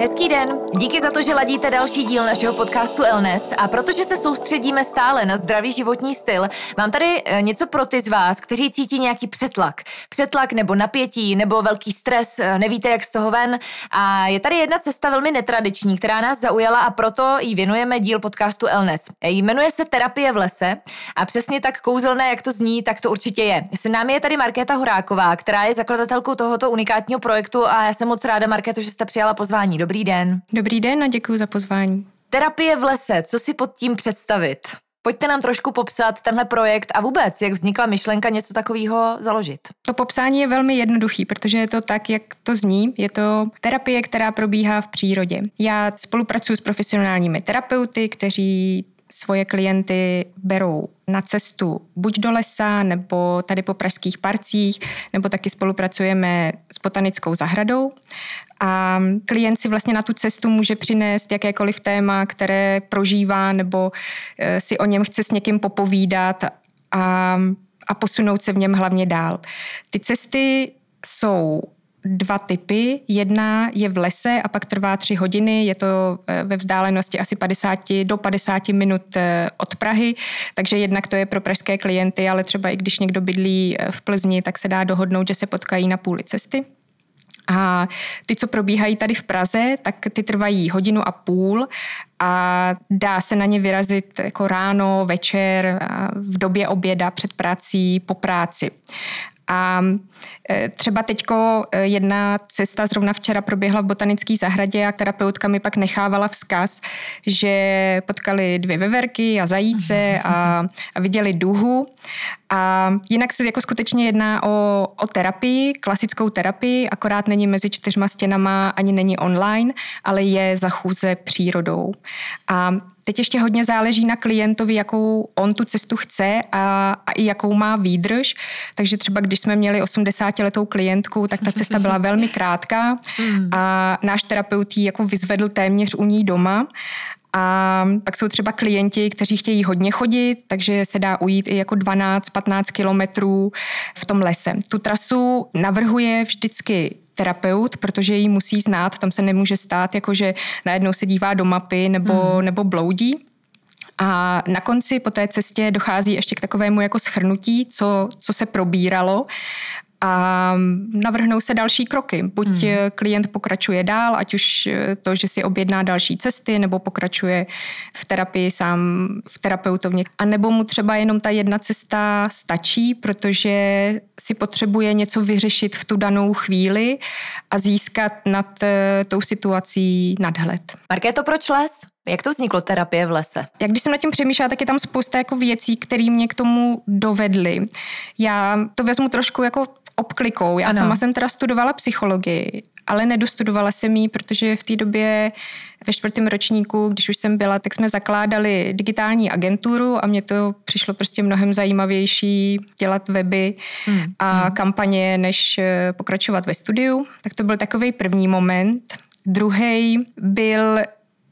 Hezký 0.00 0.28
den, 0.28 0.48
díky 0.76 1.00
za 1.00 1.10
to, 1.10 1.22
že 1.22 1.34
ladíte 1.34 1.70
další 1.70 2.04
díl 2.04 2.24
našeho 2.24 2.54
podcastu 2.54 3.02
Elnes 3.02 3.54
a 3.58 3.68
protože 3.68 4.04
se 4.04 4.16
soustředíme 4.16 4.84
stále 4.84 5.26
na 5.26 5.36
zdravý 5.36 5.72
životní 5.72 6.14
styl, 6.14 6.46
mám 6.76 6.90
tady 6.90 7.22
eh, 7.24 7.42
něco 7.42 7.66
pro 7.66 7.86
ty 7.86 8.00
z 8.00 8.08
vás, 8.08 8.40
kteří 8.40 8.70
cítí 8.70 8.98
nějaký 8.98 9.26
přetlak. 9.26 9.80
Přetlak 10.08 10.52
nebo 10.52 10.74
napětí 10.74 11.36
nebo 11.36 11.62
velký 11.62 11.92
stres, 11.92 12.38
eh, 12.38 12.58
nevíte 12.58 12.88
jak 12.88 13.04
z 13.04 13.12
toho 13.12 13.30
ven 13.30 13.58
a 13.90 14.26
je 14.26 14.40
tady 14.40 14.56
jedna 14.56 14.78
cesta 14.78 15.10
velmi 15.10 15.30
netradiční, 15.30 15.98
která 15.98 16.20
nás 16.20 16.40
zaujala 16.40 16.80
a 16.80 16.90
proto 16.90 17.36
jí 17.40 17.54
věnujeme 17.54 18.00
díl 18.00 18.20
podcastu 18.20 18.66
Elnes. 18.66 19.04
Jmenuje 19.22 19.70
se 19.70 19.84
Terapie 19.84 20.32
v 20.32 20.36
lese 20.36 20.76
a 21.16 21.26
přesně 21.26 21.60
tak 21.60 21.80
kouzelné, 21.80 22.28
jak 22.28 22.42
to 22.42 22.52
zní, 22.52 22.82
tak 22.82 23.00
to 23.00 23.10
určitě 23.10 23.42
je. 23.42 23.64
S 23.74 23.88
námi 23.88 24.12
je 24.12 24.20
tady 24.20 24.36
Markéta 24.36 24.74
Horáková, 24.74 25.36
která 25.36 25.64
je 25.64 25.74
zakladatelkou 25.74 26.34
tohoto 26.34 26.70
unikátního 26.70 27.20
projektu 27.20 27.66
a 27.66 27.84
já 27.84 27.94
jsem 27.94 28.08
moc 28.08 28.24
ráda, 28.24 28.46
Markéto, 28.46 28.82
že 28.82 28.90
jste 28.90 29.04
přijala 29.04 29.34
pozvání. 29.34 29.78
Dobrý 29.78 29.87
den. 30.04 30.42
Dobrý 30.52 30.80
den 30.80 31.02
a 31.02 31.06
děkuji 31.06 31.38
za 31.38 31.46
pozvání. 31.46 32.06
Terapie 32.30 32.76
v 32.76 32.84
lese, 32.84 33.22
co 33.22 33.38
si 33.38 33.54
pod 33.54 33.74
tím 33.74 33.96
představit? 33.96 34.58
Pojďte 35.02 35.28
nám 35.28 35.42
trošku 35.42 35.72
popsat 35.72 36.22
tenhle 36.22 36.44
projekt 36.44 36.92
a 36.94 37.00
vůbec, 37.00 37.42
jak 37.42 37.52
vznikla 37.52 37.86
myšlenka 37.86 38.28
něco 38.28 38.54
takového 38.54 39.16
založit. 39.20 39.60
To 39.86 39.94
popsání 39.94 40.40
je 40.40 40.46
velmi 40.46 40.76
jednoduchý, 40.76 41.24
protože 41.24 41.58
je 41.58 41.68
to 41.68 41.80
tak, 41.80 42.10
jak 42.10 42.22
to 42.42 42.56
zní. 42.56 42.94
Je 42.96 43.10
to 43.10 43.46
terapie, 43.60 44.02
která 44.02 44.32
probíhá 44.32 44.80
v 44.80 44.88
přírodě. 44.88 45.40
Já 45.58 45.90
spolupracuji 45.96 46.56
s 46.56 46.60
profesionálními 46.60 47.40
terapeuty, 47.40 48.08
kteří 48.08 48.84
svoje 49.12 49.44
klienty 49.44 50.26
berou 50.36 50.88
na 51.06 51.22
cestu 51.22 51.80
buď 51.96 52.18
do 52.18 52.30
lesa, 52.30 52.82
nebo 52.82 53.42
tady 53.42 53.62
po 53.62 53.74
pražských 53.74 54.18
parcích, 54.18 54.78
nebo 55.12 55.28
taky 55.28 55.50
spolupracujeme 55.50 56.52
s 56.72 56.82
botanickou 56.82 57.34
zahradou. 57.34 57.90
A 58.60 59.02
klient 59.24 59.60
si 59.60 59.68
vlastně 59.68 59.94
na 59.94 60.02
tu 60.02 60.12
cestu 60.12 60.50
může 60.50 60.76
přinést 60.76 61.32
jakékoliv 61.32 61.80
téma, 61.80 62.26
které 62.26 62.80
prožívá, 62.88 63.52
nebo 63.52 63.92
eh, 64.38 64.60
si 64.60 64.78
o 64.78 64.84
něm 64.84 65.04
chce 65.04 65.24
s 65.24 65.30
někým 65.30 65.58
popovídat 65.58 66.44
a, 66.92 67.38
a 67.86 67.94
posunout 67.94 68.42
se 68.42 68.52
v 68.52 68.58
něm 68.58 68.72
hlavně 68.72 69.06
dál. 69.06 69.40
Ty 69.90 70.00
cesty 70.00 70.72
jsou 71.06 71.62
dva 72.04 72.38
typy. 72.38 73.00
Jedna 73.08 73.70
je 73.74 73.88
v 73.88 73.98
lese 73.98 74.42
a 74.44 74.48
pak 74.48 74.64
trvá 74.64 74.96
tři 74.96 75.14
hodiny. 75.14 75.66
Je 75.66 75.74
to 75.74 76.18
eh, 76.26 76.44
ve 76.44 76.56
vzdálenosti 76.56 77.18
asi 77.18 77.36
50 77.36 77.92
do 78.04 78.16
50 78.16 78.68
minut 78.68 79.16
eh, 79.16 79.50
od 79.56 79.76
Prahy, 79.76 80.14
takže 80.54 80.78
jednak 80.78 81.08
to 81.08 81.16
je 81.16 81.26
pro 81.26 81.40
pražské 81.40 81.78
klienty, 81.78 82.28
ale 82.28 82.44
třeba 82.44 82.70
i 82.70 82.76
když 82.76 82.98
někdo 82.98 83.20
bydlí 83.20 83.76
eh, 83.78 83.90
v 83.90 84.00
Plzni, 84.00 84.42
tak 84.42 84.58
se 84.58 84.68
dá 84.68 84.84
dohodnout, 84.84 85.28
že 85.28 85.34
se 85.34 85.46
potkají 85.46 85.88
na 85.88 85.96
půli 85.96 86.24
cesty. 86.24 86.64
A 87.50 87.88
ty, 88.26 88.36
co 88.36 88.46
probíhají 88.46 88.96
tady 88.96 89.14
v 89.14 89.22
Praze, 89.22 89.76
tak 89.82 89.96
ty 90.12 90.22
trvají 90.22 90.70
hodinu 90.70 91.08
a 91.08 91.12
půl 91.12 91.66
a 92.20 92.74
dá 92.90 93.20
se 93.20 93.36
na 93.36 93.44
ně 93.44 93.60
vyrazit 93.60 94.18
jako 94.18 94.48
ráno, 94.48 95.04
večer, 95.06 95.88
v 96.14 96.38
době 96.38 96.68
oběda, 96.68 97.10
před 97.10 97.32
prací, 97.32 98.00
po 98.00 98.14
práci. 98.14 98.70
A 99.48 99.82
e, 100.50 100.68
třeba 100.68 101.02
teďko 101.02 101.64
e, 101.72 101.86
jedna 101.86 102.38
cesta 102.48 102.86
zrovna 102.86 103.12
včera 103.12 103.40
proběhla 103.40 103.80
v 103.80 103.84
botanické 103.84 104.36
zahradě 104.36 104.86
a 104.86 104.92
terapeutka 104.92 105.48
mi 105.48 105.60
pak 105.60 105.76
nechávala 105.76 106.28
vzkaz, 106.28 106.80
že 107.26 108.02
potkali 108.06 108.58
dvě 108.58 108.78
veverky 108.78 109.40
a 109.40 109.46
zajíce 109.46 110.20
a, 110.24 110.64
a 110.94 111.00
viděli 111.00 111.32
duhu. 111.32 111.86
A 112.50 112.92
jinak 113.10 113.32
se 113.32 113.46
jako 113.46 113.60
skutečně 113.60 114.06
jedná 114.06 114.42
o, 114.42 114.86
o 114.96 115.06
terapii, 115.06 115.72
klasickou 115.72 116.30
terapii, 116.30 116.88
akorát 116.88 117.28
není 117.28 117.46
mezi 117.46 117.70
čtyřma 117.70 118.08
stěnama, 118.08 118.68
ani 118.68 118.92
není 118.92 119.18
online, 119.18 119.74
ale 120.04 120.22
je 120.22 120.56
za 120.56 120.68
chůze 120.68 121.16
přírodou. 121.16 121.92
A 122.48 122.74
Teď 123.08 123.18
ještě 123.18 123.40
hodně 123.40 123.64
záleží 123.64 124.04
na 124.04 124.16
klientovi, 124.16 124.74
jakou 124.74 125.28
on 125.34 125.54
tu 125.54 125.64
cestu 125.64 125.96
chce 125.96 126.42
a, 126.52 126.96
a 127.06 127.12
i 127.12 127.24
jakou 127.24 127.54
má 127.54 127.76
výdrž. 127.76 128.34
Takže 128.74 128.96
třeba 128.96 129.20
když 129.20 129.40
jsme 129.40 129.56
měli 129.56 129.82
80-letou 129.82 130.66
klientku, 130.66 131.28
tak 131.28 131.40
ta 131.40 131.52
cesta 131.52 131.78
byla 131.78 131.98
velmi 131.98 132.28
krátká 132.28 132.96
hmm. 133.16 133.48
a 133.52 133.98
náš 134.02 134.22
terapeut 134.22 134.76
ji 134.76 134.84
jako 134.84 135.04
vyzvedl 135.04 135.48
téměř 135.48 135.94
u 135.94 136.04
ní 136.04 136.24
doma 136.24 136.66
a 137.32 137.84
pak 138.04 138.16
jsou 138.16 138.28
třeba 138.28 138.52
klienti, 138.52 139.10
kteří 139.10 139.36
chtějí 139.36 139.64
hodně 139.64 139.90
chodit, 139.90 140.38
takže 140.46 140.84
se 140.84 140.98
dá 140.98 141.20
ujít 141.20 141.48
i 141.48 141.56
jako 141.56 141.74
12-15 141.74 142.62
kilometrů 142.72 143.52
v 143.98 144.06
tom 144.06 144.18
lese. 144.18 144.54
Tu 144.70 144.78
trasu 144.78 145.46
navrhuje 145.54 146.24
vždycky 146.24 146.96
terapeut, 147.18 147.76
protože 147.76 148.14
ji 148.14 148.28
musí 148.28 148.60
znát, 148.60 148.98
tam 148.98 149.10
se 149.12 149.22
nemůže 149.22 149.56
stát, 149.56 149.94
jakože 149.94 150.34
najednou 150.66 150.92
se 150.92 151.06
dívá 151.06 151.34
do 151.34 151.44
mapy 151.44 151.88
nebo, 151.88 152.34
mm. 152.34 152.44
nebo 152.44 152.64
bloudí. 152.64 153.14
A 153.98 154.42
na 154.46 154.60
konci 154.60 155.00
po 155.00 155.10
té 155.10 155.28
cestě 155.28 155.70
dochází 155.70 156.12
ještě 156.12 156.34
k 156.34 156.40
takovému 156.40 156.80
jako 156.80 156.98
schrnutí, 156.98 157.66
co, 157.66 158.08
co 158.18 158.32
se 158.32 158.46
probíralo 158.46 159.26
a 160.00 160.54
navrhnou 160.92 161.40
se 161.40 161.54
další 161.54 161.84
kroky. 161.84 162.22
Buď 162.22 162.48
hmm. 162.48 162.90
klient 162.94 163.32
pokračuje 163.32 163.84
dál, 163.84 164.16
ať 164.16 164.34
už 164.34 164.68
to, 165.02 165.14
že 165.14 165.28
si 165.28 165.44
objedná 165.44 165.82
další 165.82 166.16
cesty, 166.16 166.58
nebo 166.58 166.78
pokračuje 166.78 167.46
v 167.96 168.04
terapii 168.04 168.50
sám 168.50 169.08
v 169.28 169.38
terapeutovně. 169.38 170.04
A 170.18 170.24
nebo 170.24 170.50
mu 170.50 170.64
třeba 170.64 170.96
jenom 170.96 171.20
ta 171.20 171.30
jedna 171.30 171.58
cesta 171.58 172.28
stačí, 172.32 172.94
protože 172.94 173.50
si 174.20 174.34
potřebuje 174.34 174.92
něco 174.92 175.20
vyřešit 175.20 175.76
v 175.76 175.84
tu 175.84 175.96
danou 175.96 176.34
chvíli 176.34 176.98
a 177.50 177.58
získat 177.58 178.12
nad 178.26 178.62
eh, 178.62 179.04
tou 179.08 179.20
situací 179.20 180.14
nadhled. 180.20 180.76
Markéto, 180.90 181.22
proč 181.22 181.48
les? 181.48 181.80
Jak 182.08 182.22
to 182.22 182.30
vzniklo 182.30 182.60
terapie 182.60 183.06
v 183.06 183.10
lese? 183.10 183.46
Jak 183.60 183.70
když 183.70 183.82
jsem 183.82 183.92
nad 183.92 184.00
tím 184.00 184.10
přemýšlela, 184.10 184.48
tak 184.48 184.60
je 184.60 184.66
tam 184.66 184.78
spousta 184.78 185.18
jako 185.18 185.36
věcí, 185.36 185.76
které 185.76 186.04
mě 186.10 186.28
k 186.28 186.34
tomu 186.34 186.82
dovedly. 186.86 187.68
Já 188.18 188.58
to 188.74 188.84
vezmu 188.84 189.08
trošku 189.08 189.42
jako 189.42 189.66
obklikou. 189.96 190.58
Já 190.58 190.68
ano. 190.68 190.78
sama 190.78 190.96
jsem 190.96 191.12
teda 191.12 191.28
studovala 191.28 191.72
psychologii, 191.72 192.62
ale 192.86 193.06
nedostudovala 193.06 193.72
jsem 193.72 193.96
ji, 193.96 194.08
protože 194.08 194.56
v 194.56 194.62
té 194.62 194.76
době 194.76 195.32
ve 195.86 195.92
čtvrtém 195.92 196.26
ročníku, 196.26 196.88
když 196.88 197.08
už 197.08 197.16
jsem 197.16 197.38
byla, 197.38 197.58
tak 197.58 197.74
jsme 197.74 197.88
zakládali 197.88 198.70
digitální 198.74 199.30
agenturu 199.30 200.04
a 200.04 200.06
mně 200.06 200.22
to 200.22 200.54
přišlo 200.64 200.94
prostě 200.94 201.22
mnohem 201.22 201.52
zajímavější 201.52 202.58
dělat 202.78 203.08
weby 203.08 203.54
hmm. 203.84 204.04
a 204.18 204.40
hmm. 204.40 204.50
kampaně, 204.50 205.18
než 205.18 205.58
eh, 205.58 205.92
pokračovat 205.92 206.46
ve 206.46 206.54
studiu. 206.54 207.06
Tak 207.22 207.34
to 207.34 207.44
byl 207.44 207.56
takový 207.56 207.92
první 207.92 208.28
moment. 208.28 208.94
Druhý 209.26 210.06
byl 210.16 210.78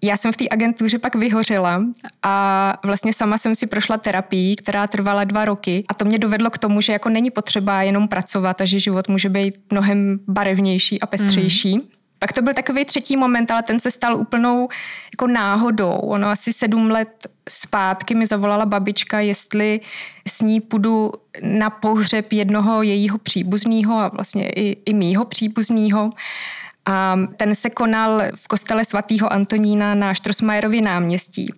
já 0.03 0.17
jsem 0.17 0.33
v 0.33 0.37
té 0.37 0.45
agentuře 0.51 0.99
pak 0.99 1.15
vyhořela 1.15 1.83
a 2.23 2.75
vlastně 2.84 3.12
sama 3.12 3.39
jsem 3.39 3.55
si 3.55 3.67
prošla 3.67 3.97
terapii, 3.99 4.57
která 4.57 4.87
trvala 4.87 5.25
dva 5.25 5.45
roky 5.45 5.84
a 5.89 5.95
to 5.95 6.05
mě 6.05 6.19
dovedlo 6.19 6.51
k 6.51 6.59
tomu, 6.59 6.81
že 6.81 6.93
jako 6.93 7.09
není 7.09 7.31
potřeba 7.31 7.83
jenom 7.83 8.09
pracovat 8.09 8.61
a 8.61 8.65
že 8.65 8.81
život 8.81 9.09
může 9.09 9.29
být 9.29 9.55
mnohem 9.71 10.21
barevnější 10.29 11.01
a 11.01 11.07
pestřejší. 11.07 11.75
Mm. 11.75 11.81
Pak 12.19 12.33
to 12.33 12.43
byl 12.43 12.55
takový 12.55 12.84
třetí 12.84 13.17
moment, 13.17 13.51
ale 13.51 13.62
ten 13.62 13.81
se 13.81 13.91
stal 13.91 14.17
úplnou 14.17 14.69
jako 15.12 15.27
náhodou. 15.27 15.91
Ono 15.91 16.28
asi 16.28 16.53
sedm 16.53 16.91
let 16.91 17.27
zpátky 17.49 18.15
mi 18.15 18.27
zavolala 18.27 18.67
babička, 18.67 19.21
jestli 19.21 19.81
s 20.28 20.41
ní 20.41 20.61
půjdu 20.61 21.13
na 21.43 21.71
pohřeb 21.71 22.33
jednoho 22.33 22.83
jejího 22.83 23.19
příbuzného 23.19 23.99
a 23.99 24.09
vlastně 24.09 24.49
i, 24.49 24.77
i 24.84 24.95
mýho 24.95 25.25
příbuzného. 25.25 26.11
A 26.86 27.19
ten 27.36 27.54
se 27.54 27.70
konal 27.70 28.22
v 28.34 28.48
kostele 28.48 28.84
svatého 28.84 29.32
Antonína 29.32 29.94
na 29.94 30.14
Štrosmajerově 30.14 30.82
náměstí. 30.82 31.53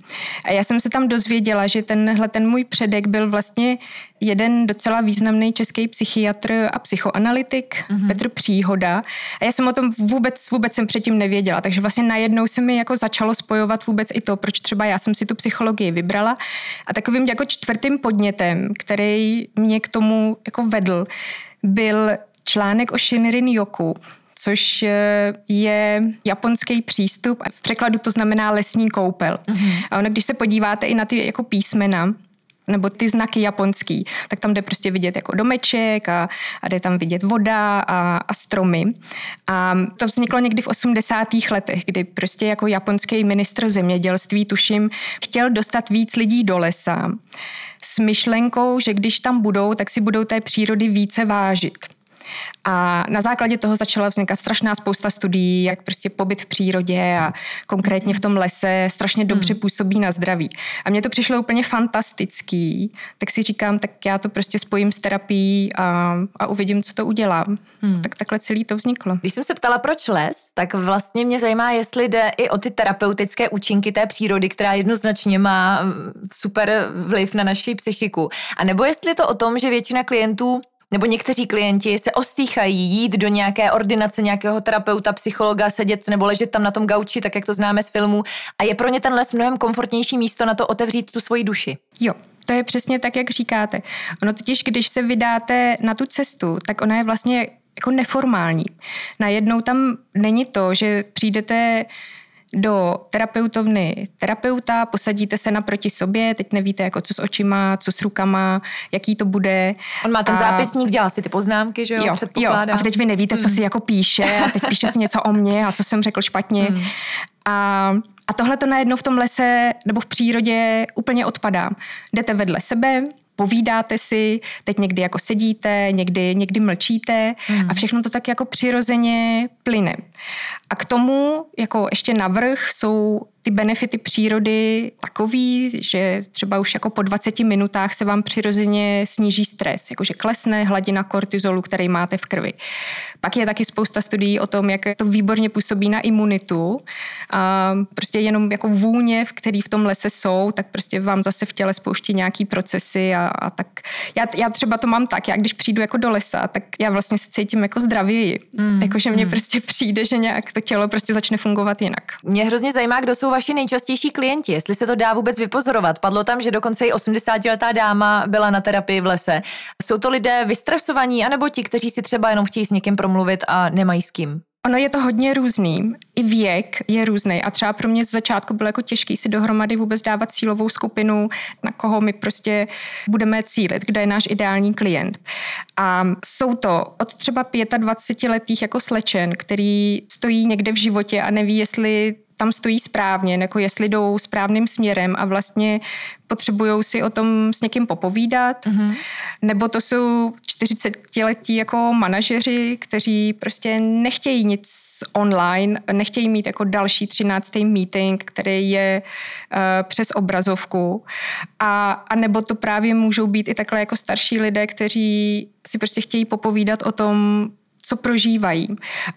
A 0.44 0.52
já 0.52 0.64
jsem 0.64 0.80
se 0.80 0.90
tam 0.90 1.08
dozvěděla, 1.08 1.66
že 1.66 1.82
tenhle 1.82 2.28
ten 2.28 2.48
můj 2.48 2.64
předek 2.64 3.06
byl 3.06 3.30
vlastně 3.30 3.78
jeden 4.20 4.66
docela 4.66 5.00
významný 5.00 5.52
český 5.52 5.88
psychiatr 5.88 6.68
a 6.72 6.78
psychoanalytik, 6.78 7.74
mm-hmm. 7.74 8.06
Petr 8.06 8.28
Příhoda. 8.28 9.02
A 9.40 9.44
já 9.44 9.52
jsem 9.52 9.68
o 9.68 9.72
tom 9.72 9.90
vůbec, 9.98 10.50
vůbec 10.50 10.74
jsem 10.74 10.86
předtím 10.86 11.18
nevěděla, 11.18 11.60
takže 11.60 11.80
vlastně 11.80 12.02
najednou 12.02 12.46
se 12.46 12.60
mi 12.60 12.76
jako 12.76 12.96
začalo 12.96 13.34
spojovat 13.34 13.86
vůbec 13.86 14.08
i 14.14 14.20
to, 14.20 14.36
proč 14.36 14.60
třeba 14.60 14.84
já 14.84 14.98
jsem 14.98 15.14
si 15.14 15.26
tu 15.26 15.34
psychologii 15.34 15.90
vybrala. 15.90 16.36
A 16.86 16.94
takovým 16.94 17.26
jako 17.26 17.44
čtvrtým 17.44 17.98
podnětem, 17.98 18.68
který 18.78 19.48
mě 19.56 19.80
k 19.80 19.88
tomu 19.88 20.36
jako 20.46 20.66
vedl, 20.66 21.06
byl 21.62 22.10
článek 22.44 22.92
o 22.92 22.98
Shinrin 22.98 23.48
Yoku, 23.48 23.94
což 24.38 24.82
eh, 24.82 25.32
je 25.48 26.02
japonský 26.24 26.82
přístup. 26.82 27.42
V 27.50 27.60
překladu 27.60 27.98
to 27.98 28.10
znamená 28.10 28.50
lesní 28.50 28.90
koupel. 28.90 29.38
Mm-hmm. 29.46 29.84
A 29.90 29.98
ono, 29.98 30.08
když 30.08 30.24
se 30.24 30.34
podíváte 30.34 30.86
i 30.86 30.94
na 30.94 31.04
ty 31.04 31.26
jako 31.26 31.42
písmena, 31.42 32.14
nebo 32.68 32.90
ty 32.90 33.08
znaky 33.08 33.40
japonský, 33.40 34.04
tak 34.28 34.40
tam 34.40 34.54
jde 34.54 34.62
prostě 34.62 34.90
vidět 34.90 35.16
jako 35.16 35.36
domeček 35.36 36.08
a, 36.08 36.28
a 36.62 36.68
jde 36.68 36.80
tam 36.80 36.98
vidět 36.98 37.22
voda 37.22 37.80
a, 37.80 38.16
a 38.16 38.34
stromy. 38.34 38.84
A 39.46 39.74
to 39.96 40.06
vzniklo 40.06 40.38
někdy 40.38 40.62
v 40.62 40.66
80. 40.66 41.28
letech, 41.50 41.84
kdy 41.84 42.04
prostě 42.04 42.46
jako 42.46 42.66
japonský 42.66 43.24
ministr 43.24 43.68
zemědělství, 43.68 44.44
tuším, 44.44 44.90
chtěl 45.24 45.50
dostat 45.50 45.90
víc 45.90 46.16
lidí 46.16 46.44
do 46.44 46.58
lesa 46.58 47.12
s 47.84 47.98
myšlenkou, 47.98 48.80
že 48.80 48.94
když 48.94 49.20
tam 49.20 49.42
budou, 49.42 49.74
tak 49.74 49.90
si 49.90 50.00
budou 50.00 50.24
té 50.24 50.40
přírody 50.40 50.88
více 50.88 51.24
vážit. 51.24 51.97
A 52.64 53.04
na 53.08 53.20
základě 53.20 53.58
toho 53.58 53.76
začala 53.76 54.08
vznikat 54.08 54.36
strašná 54.36 54.74
spousta 54.74 55.10
studií, 55.10 55.64
jak 55.64 55.82
prostě 55.82 56.10
pobyt 56.10 56.42
v 56.42 56.46
přírodě 56.46 57.16
a 57.20 57.32
konkrétně 57.66 58.14
v 58.14 58.20
tom 58.20 58.36
lese 58.36 58.88
strašně 58.90 59.24
dobře 59.24 59.52
hmm. 59.54 59.60
působí 59.60 60.00
na 60.00 60.12
zdraví. 60.12 60.50
A 60.84 60.90
mně 60.90 61.02
to 61.02 61.08
přišlo 61.08 61.40
úplně 61.40 61.62
fantastický, 61.62 62.92
tak 63.18 63.30
si 63.30 63.42
říkám, 63.42 63.78
tak 63.78 64.06
já 64.06 64.18
to 64.18 64.28
prostě 64.28 64.58
spojím 64.58 64.92
s 64.92 64.98
terapií 64.98 65.72
a, 65.76 66.16
a 66.40 66.46
uvidím, 66.46 66.82
co 66.82 66.94
to 66.94 67.06
udělá. 67.06 67.44
Hmm. 67.82 68.02
Tak 68.02 68.14
takhle 68.14 68.38
celý 68.38 68.64
to 68.64 68.76
vzniklo. 68.76 69.16
Když 69.16 69.34
jsem 69.34 69.44
se 69.44 69.54
ptala, 69.54 69.78
proč 69.78 70.08
les, 70.08 70.50
tak 70.54 70.74
vlastně 70.74 71.24
mě 71.24 71.38
zajímá, 71.38 71.70
jestli 71.70 72.08
jde 72.08 72.30
i 72.36 72.48
o 72.48 72.58
ty 72.58 72.70
terapeutické 72.70 73.48
účinky 73.48 73.92
té 73.92 74.06
přírody, 74.06 74.48
která 74.48 74.74
jednoznačně 74.74 75.38
má 75.38 75.80
super 76.32 76.88
vliv 76.94 77.34
na 77.34 77.44
naši 77.44 77.74
psychiku. 77.74 78.28
A 78.56 78.64
nebo 78.64 78.84
jestli 78.84 79.10
je 79.10 79.14
to 79.14 79.28
o 79.28 79.34
tom, 79.34 79.58
že 79.58 79.70
většina 79.70 80.04
klientů 80.04 80.60
nebo 80.90 81.06
někteří 81.06 81.46
klienti 81.46 81.98
se 81.98 82.12
ostýchají 82.12 82.76
jít 82.76 83.12
do 83.12 83.28
nějaké 83.28 83.72
ordinace 83.72 84.22
nějakého 84.22 84.60
terapeuta, 84.60 85.12
psychologa, 85.12 85.70
sedět 85.70 86.08
nebo 86.08 86.26
ležet 86.26 86.50
tam 86.50 86.62
na 86.62 86.70
tom 86.70 86.86
gauči, 86.86 87.20
tak 87.20 87.34
jak 87.34 87.46
to 87.46 87.54
známe 87.54 87.82
z 87.82 87.90
filmů. 87.90 88.22
A 88.58 88.64
je 88.64 88.74
pro 88.74 88.88
ně 88.88 89.00
ten 89.00 89.14
les 89.14 89.32
mnohem 89.32 89.56
komfortnější 89.56 90.18
místo 90.18 90.46
na 90.46 90.54
to 90.54 90.66
otevřít 90.66 91.10
tu 91.10 91.20
svoji 91.20 91.44
duši. 91.44 91.76
Jo, 92.00 92.14
to 92.46 92.52
je 92.52 92.64
přesně 92.64 92.98
tak, 92.98 93.16
jak 93.16 93.30
říkáte. 93.30 93.82
Ono 94.22 94.32
totiž, 94.32 94.64
když 94.64 94.88
se 94.88 95.02
vydáte 95.02 95.76
na 95.80 95.94
tu 95.94 96.06
cestu, 96.06 96.58
tak 96.66 96.80
ona 96.80 96.96
je 96.96 97.04
vlastně 97.04 97.48
jako 97.76 97.90
neformální. 97.90 98.64
Najednou 99.20 99.60
tam 99.60 99.96
není 100.14 100.44
to, 100.44 100.74
že 100.74 101.04
přijdete 101.12 101.84
do 102.54 102.96
terapeutovny 103.10 104.08
terapeuta, 104.18 104.86
posadíte 104.86 105.38
se 105.38 105.50
naproti 105.50 105.90
sobě, 105.90 106.34
teď 106.34 106.52
nevíte, 106.52 106.82
jako 106.82 107.00
co 107.00 107.14
s 107.14 107.18
očima, 107.18 107.76
co 107.76 107.92
s 107.92 108.02
rukama, 108.02 108.62
jaký 108.92 109.16
to 109.16 109.24
bude. 109.24 109.72
On 110.04 110.12
má 110.12 110.22
ten 110.22 110.34
a... 110.34 110.38
zápisník, 110.38 110.90
dělá 110.90 111.10
si 111.10 111.22
ty 111.22 111.28
poznámky, 111.28 111.86
že 111.86 111.94
jo, 111.94 112.04
jo, 112.06 112.16
jo. 112.36 112.52
A 112.52 112.78
teď 112.82 112.96
vy 112.96 113.06
nevíte, 113.06 113.34
mm. 113.34 113.40
co 113.40 113.48
si 113.48 113.62
jako 113.62 113.80
píše 113.80 114.24
a 114.44 114.50
teď 114.50 114.62
píše 114.68 114.88
si 114.88 114.98
něco 114.98 115.22
o 115.22 115.32
mně 115.32 115.66
a 115.66 115.72
co 115.72 115.84
jsem 115.84 116.02
řekl 116.02 116.20
špatně. 116.20 116.68
Mm. 116.70 116.82
A 117.46 117.92
a 118.28 118.32
tohle 118.32 118.56
to 118.56 118.66
najednou 118.66 118.96
v 118.96 119.02
tom 119.02 119.18
lese 119.18 119.72
nebo 119.86 120.00
v 120.00 120.06
přírodě 120.06 120.86
úplně 120.94 121.26
odpadá. 121.26 121.70
Jdete 122.12 122.34
vedle 122.34 122.60
sebe, 122.60 123.04
povídáte 123.36 123.98
si, 123.98 124.40
teď 124.64 124.78
někdy 124.78 125.02
jako 125.02 125.18
sedíte, 125.18 125.88
někdy, 125.90 126.34
někdy 126.34 126.60
mlčíte 126.60 127.34
mm. 127.48 127.70
a 127.70 127.74
všechno 127.74 128.02
to 128.02 128.10
tak 128.10 128.28
jako 128.28 128.44
přirozeně 128.44 129.48
plyne. 129.62 129.96
A 130.70 130.74
k 130.76 130.84
tomu 130.84 131.46
jako 131.58 131.88
ještě 131.90 132.14
navrh 132.14 132.68
jsou 132.68 133.20
ty 133.42 133.50
benefity 133.50 133.98
přírody 133.98 134.92
takový, 135.00 135.70
že 135.82 136.24
třeba 136.30 136.58
už 136.58 136.74
jako 136.74 136.90
po 136.90 137.02
20 137.02 137.40
minutách 137.40 137.94
se 137.94 138.04
vám 138.04 138.22
přirozeně 138.22 139.04
sníží 139.08 139.44
stres, 139.44 139.90
jakože 139.90 140.14
klesne 140.14 140.64
hladina 140.64 141.04
kortizolu, 141.04 141.62
který 141.62 141.88
máte 141.88 142.16
v 142.16 142.26
krvi. 142.26 142.52
Pak 143.20 143.36
je 143.36 143.46
taky 143.46 143.64
spousta 143.64 144.00
studií 144.00 144.40
o 144.40 144.46
tom, 144.46 144.70
jak 144.70 144.80
to 144.96 145.04
výborně 145.04 145.48
působí 145.48 145.88
na 145.88 146.00
imunitu. 146.00 146.78
A 147.32 147.74
prostě 147.94 148.18
jenom 148.18 148.52
jako 148.52 148.68
vůně, 148.68 149.24
v 149.24 149.32
který 149.32 149.60
v 149.60 149.68
tom 149.68 149.86
lese 149.86 150.10
jsou, 150.10 150.50
tak 150.54 150.66
prostě 150.70 151.00
vám 151.00 151.22
zase 151.22 151.46
v 151.46 151.52
těle 151.52 151.74
spouští 151.74 152.14
nějaký 152.14 152.44
procesy 152.44 153.14
a, 153.14 153.26
a 153.26 153.50
tak. 153.50 153.66
Já, 154.16 154.26
já 154.36 154.48
třeba 154.48 154.78
to 154.78 154.86
mám 154.86 155.06
tak, 155.06 155.28
já 155.28 155.36
když 155.36 155.52
přijdu 155.52 155.80
jako 155.80 155.96
do 155.96 156.10
lesa, 156.10 156.48
tak 156.48 156.62
já 156.80 156.90
vlastně 156.90 157.18
se 157.18 157.30
cítím 157.30 157.62
jako 157.62 157.80
zdravěji. 157.80 158.38
Mm, 158.52 158.82
jakože 158.82 159.10
mně 159.10 159.24
mm. 159.24 159.30
prostě 159.30 159.60
přijde, 159.60 160.04
že 160.04 160.18
nějak 160.18 160.52
to 160.60 160.66
tělo 160.66 160.88
prostě 160.88 161.14
začne 161.14 161.36
fungovat 161.36 161.82
jinak. 161.82 162.02
Mě 162.24 162.44
hrozně 162.44 162.72
zajímá, 162.72 163.00
kdo 163.00 163.14
jsou 163.14 163.30
vaši 163.30 163.54
nejčastější 163.54 164.10
klienti, 164.10 164.52
jestli 164.52 164.74
se 164.74 164.86
to 164.86 164.94
dá 164.94 165.14
vůbec 165.14 165.38
vypozorovat. 165.38 165.98
Padlo 165.98 166.24
tam, 166.24 166.40
že 166.40 166.50
dokonce 166.50 166.86
i 166.86 166.92
80-letá 166.92 167.72
dáma 167.72 168.24
byla 168.26 168.50
na 168.50 168.60
terapii 168.60 169.00
v 169.00 169.06
lese. 169.06 169.42
Jsou 169.84 169.98
to 169.98 170.10
lidé 170.10 170.44
vystresovaní, 170.44 171.24
anebo 171.24 171.48
ti, 171.48 171.62
kteří 171.62 171.90
si 171.90 172.02
třeba 172.02 172.30
jenom 172.30 172.46
chtějí 172.46 172.66
s 172.66 172.70
někým 172.70 172.96
promluvit 172.96 173.44
a 173.48 173.70
nemají 173.70 174.02
s 174.02 174.10
kým? 174.10 174.47
Ono 174.66 174.78
je 174.78 174.90
to 174.90 175.00
hodně 175.00 175.34
různý. 175.34 175.90
I 176.16 176.22
věk 176.22 176.76
je 176.88 177.04
různý. 177.04 177.42
A 177.42 177.50
třeba 177.50 177.72
pro 177.72 177.88
mě 177.88 178.04
z 178.04 178.10
začátku 178.10 178.54
bylo 178.54 178.68
jako 178.68 178.82
těžký 178.82 179.16
si 179.16 179.28
dohromady 179.28 179.76
vůbec 179.76 180.02
dávat 180.02 180.32
cílovou 180.32 180.68
skupinu, 180.68 181.28
na 181.62 181.72
koho 181.72 182.00
my 182.00 182.12
prostě 182.12 182.68
budeme 183.08 183.42
cílit, 183.42 183.84
kde 183.86 184.00
je 184.00 184.06
náš 184.06 184.24
ideální 184.30 184.74
klient. 184.74 185.18
A 185.76 186.06
jsou 186.24 186.54
to 186.54 186.94
od 187.00 187.14
třeba 187.14 187.46
25 187.76 188.28
letých 188.28 188.62
jako 188.62 188.80
slečen, 188.80 189.32
který 189.36 190.02
stojí 190.12 190.46
někde 190.46 190.72
v 190.72 190.76
životě 190.76 191.22
a 191.22 191.30
neví, 191.30 191.56
jestli 191.56 192.14
tam 192.38 192.52
stojí 192.52 192.78
správně, 192.78 193.38
jako 193.40 193.58
jestli 193.58 193.88
jdou 193.88 194.18
správným 194.18 194.66
směrem 194.66 195.14
a 195.18 195.24
vlastně 195.24 195.80
potřebují 196.26 196.82
si 196.82 197.02
o 197.02 197.10
tom 197.10 197.52
s 197.52 197.60
někým 197.60 197.86
popovídat, 197.86 198.66
mm-hmm. 198.66 198.94
nebo 199.42 199.68
to 199.68 199.80
jsou 199.80 200.32
40-letí 200.62 201.56
jako 201.56 201.92
manažeři, 201.92 202.78
kteří 202.80 203.32
prostě 203.32 203.80
nechtějí 203.80 204.44
nic 204.44 204.68
online, 205.12 205.80
nechtějí 205.92 206.28
mít 206.28 206.46
jako 206.46 206.64
další 206.64 207.06
13. 207.06 207.54
meeting, 207.56 208.24
který 208.24 208.70
je 208.70 209.02
uh, 209.02 209.58
přes 209.88 210.08
obrazovku. 210.14 211.04
A, 211.58 211.92
a 211.92 212.14
nebo 212.16 212.42
to 212.42 212.54
právě 212.54 212.94
můžou 212.94 213.26
být 213.26 213.48
i 213.48 213.54
takhle 213.54 213.80
jako 213.80 213.96
starší 213.96 214.40
lidé, 214.40 214.66
kteří 214.66 215.48
si 215.66 215.78
prostě 215.78 216.00
chtějí 216.00 216.24
popovídat 216.24 216.82
o 216.82 216.92
tom, 216.92 217.48
co 217.82 217.96
prožívají. 217.96 218.68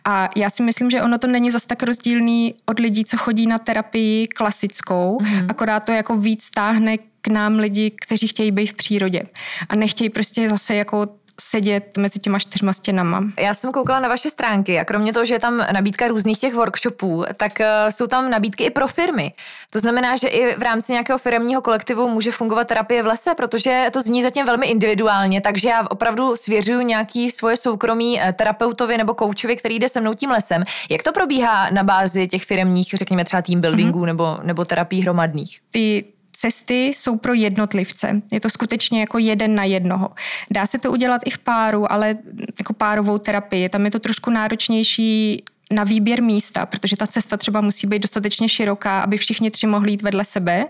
A 0.05 0.29
já 0.35 0.49
si 0.49 0.63
myslím, 0.63 0.91
že 0.91 1.01
ono 1.01 1.17
to 1.17 1.27
není 1.27 1.51
zas 1.51 1.65
tak 1.65 1.83
rozdílný 1.83 2.55
od 2.65 2.79
lidí, 2.79 3.05
co 3.05 3.17
chodí 3.17 3.47
na 3.47 3.57
terapii 3.57 4.27
klasickou, 4.27 5.17
mm. 5.21 5.49
akorát 5.49 5.79
to 5.79 5.91
jako 5.91 6.17
víc 6.17 6.49
táhne 6.49 6.97
k 7.21 7.27
nám 7.27 7.59
lidi, 7.59 7.91
kteří 8.01 8.27
chtějí 8.27 8.51
být 8.51 8.67
v 8.67 8.73
přírodě 8.73 9.23
a 9.69 9.75
nechtějí 9.75 10.09
prostě 10.09 10.49
zase 10.49 10.75
jako 10.75 11.07
sedět 11.39 11.97
mezi 11.97 12.19
těma 12.19 12.39
čtyřma 12.39 12.73
stěnama. 12.73 13.23
Já 13.39 13.53
jsem 13.53 13.71
koukala 13.71 13.99
na 13.99 14.07
vaše 14.07 14.29
stránky 14.29 14.79
a 14.79 14.85
kromě 14.85 15.13
toho, 15.13 15.25
že 15.25 15.33
je 15.33 15.39
tam 15.39 15.57
nabídka 15.57 16.07
různých 16.07 16.39
těch 16.39 16.53
workshopů, 16.53 17.23
tak 17.37 17.51
uh, 17.59 17.65
jsou 17.89 18.07
tam 18.07 18.29
nabídky 18.29 18.63
i 18.63 18.69
pro 18.69 18.87
firmy. 18.87 19.33
To 19.71 19.79
znamená, 19.79 20.15
že 20.15 20.27
i 20.27 20.55
v 20.55 20.61
rámci 20.61 20.91
nějakého 20.91 21.19
firmního 21.19 21.61
kolektivu 21.61 22.09
může 22.09 22.31
fungovat 22.31 22.67
terapie 22.67 23.03
v 23.03 23.07
lese, 23.07 23.35
protože 23.37 23.87
to 23.93 24.01
zní 24.01 24.23
zatím 24.23 24.45
velmi 24.45 24.67
individuálně, 24.67 25.41
takže 25.41 25.69
já 25.69 25.87
opravdu 25.89 26.35
svěřuju 26.35 26.81
nějaký 26.81 27.31
svoje 27.31 27.57
soukromí 27.57 28.21
eh, 28.21 28.33
terapeutovi 28.33 28.97
nebo 28.97 29.13
koučovi, 29.13 29.55
který 29.55 29.79
jde 29.79 29.89
se 29.89 30.01
mnou 30.01 30.13
tím 30.13 30.29
lesem. 30.29 30.63
Jak 30.89 31.03
to 31.03 31.13
probíhá 31.13 31.69
na 31.69 31.83
bázi 31.83 32.27
těch 32.27 32.45
firmních, 32.45 32.89
řekněme 32.93 33.25
třeba 33.25 33.41
team 33.41 33.61
buildingů 33.61 34.01
mm-hmm. 34.01 34.05
nebo, 34.05 34.37
nebo 34.43 34.65
terapií 34.65 35.01
hromadných? 35.01 35.59
Ty 35.71 36.05
cesty 36.31 36.85
jsou 36.85 37.17
pro 37.17 37.33
jednotlivce. 37.33 38.21
Je 38.31 38.39
to 38.39 38.49
skutečně 38.49 38.99
jako 38.99 39.17
jeden 39.17 39.55
na 39.55 39.63
jednoho. 39.63 40.09
Dá 40.51 40.65
se 40.65 40.79
to 40.79 40.91
udělat 40.91 41.21
i 41.25 41.29
v 41.29 41.37
páru, 41.37 41.91
ale 41.91 42.15
jako 42.59 42.73
párovou 42.73 43.17
terapii. 43.17 43.69
Tam 43.69 43.85
je 43.85 43.91
to 43.91 43.99
trošku 43.99 44.29
náročnější 44.29 45.43
na 45.71 45.83
výběr 45.83 46.23
místa, 46.23 46.65
protože 46.65 46.97
ta 46.97 47.07
cesta 47.07 47.37
třeba 47.37 47.61
musí 47.61 47.87
být 47.87 48.01
dostatečně 48.01 48.49
široká, 48.49 49.01
aby 49.01 49.17
všichni 49.17 49.51
tři 49.51 49.67
mohli 49.67 49.91
jít 49.91 50.01
vedle 50.01 50.25
sebe, 50.25 50.65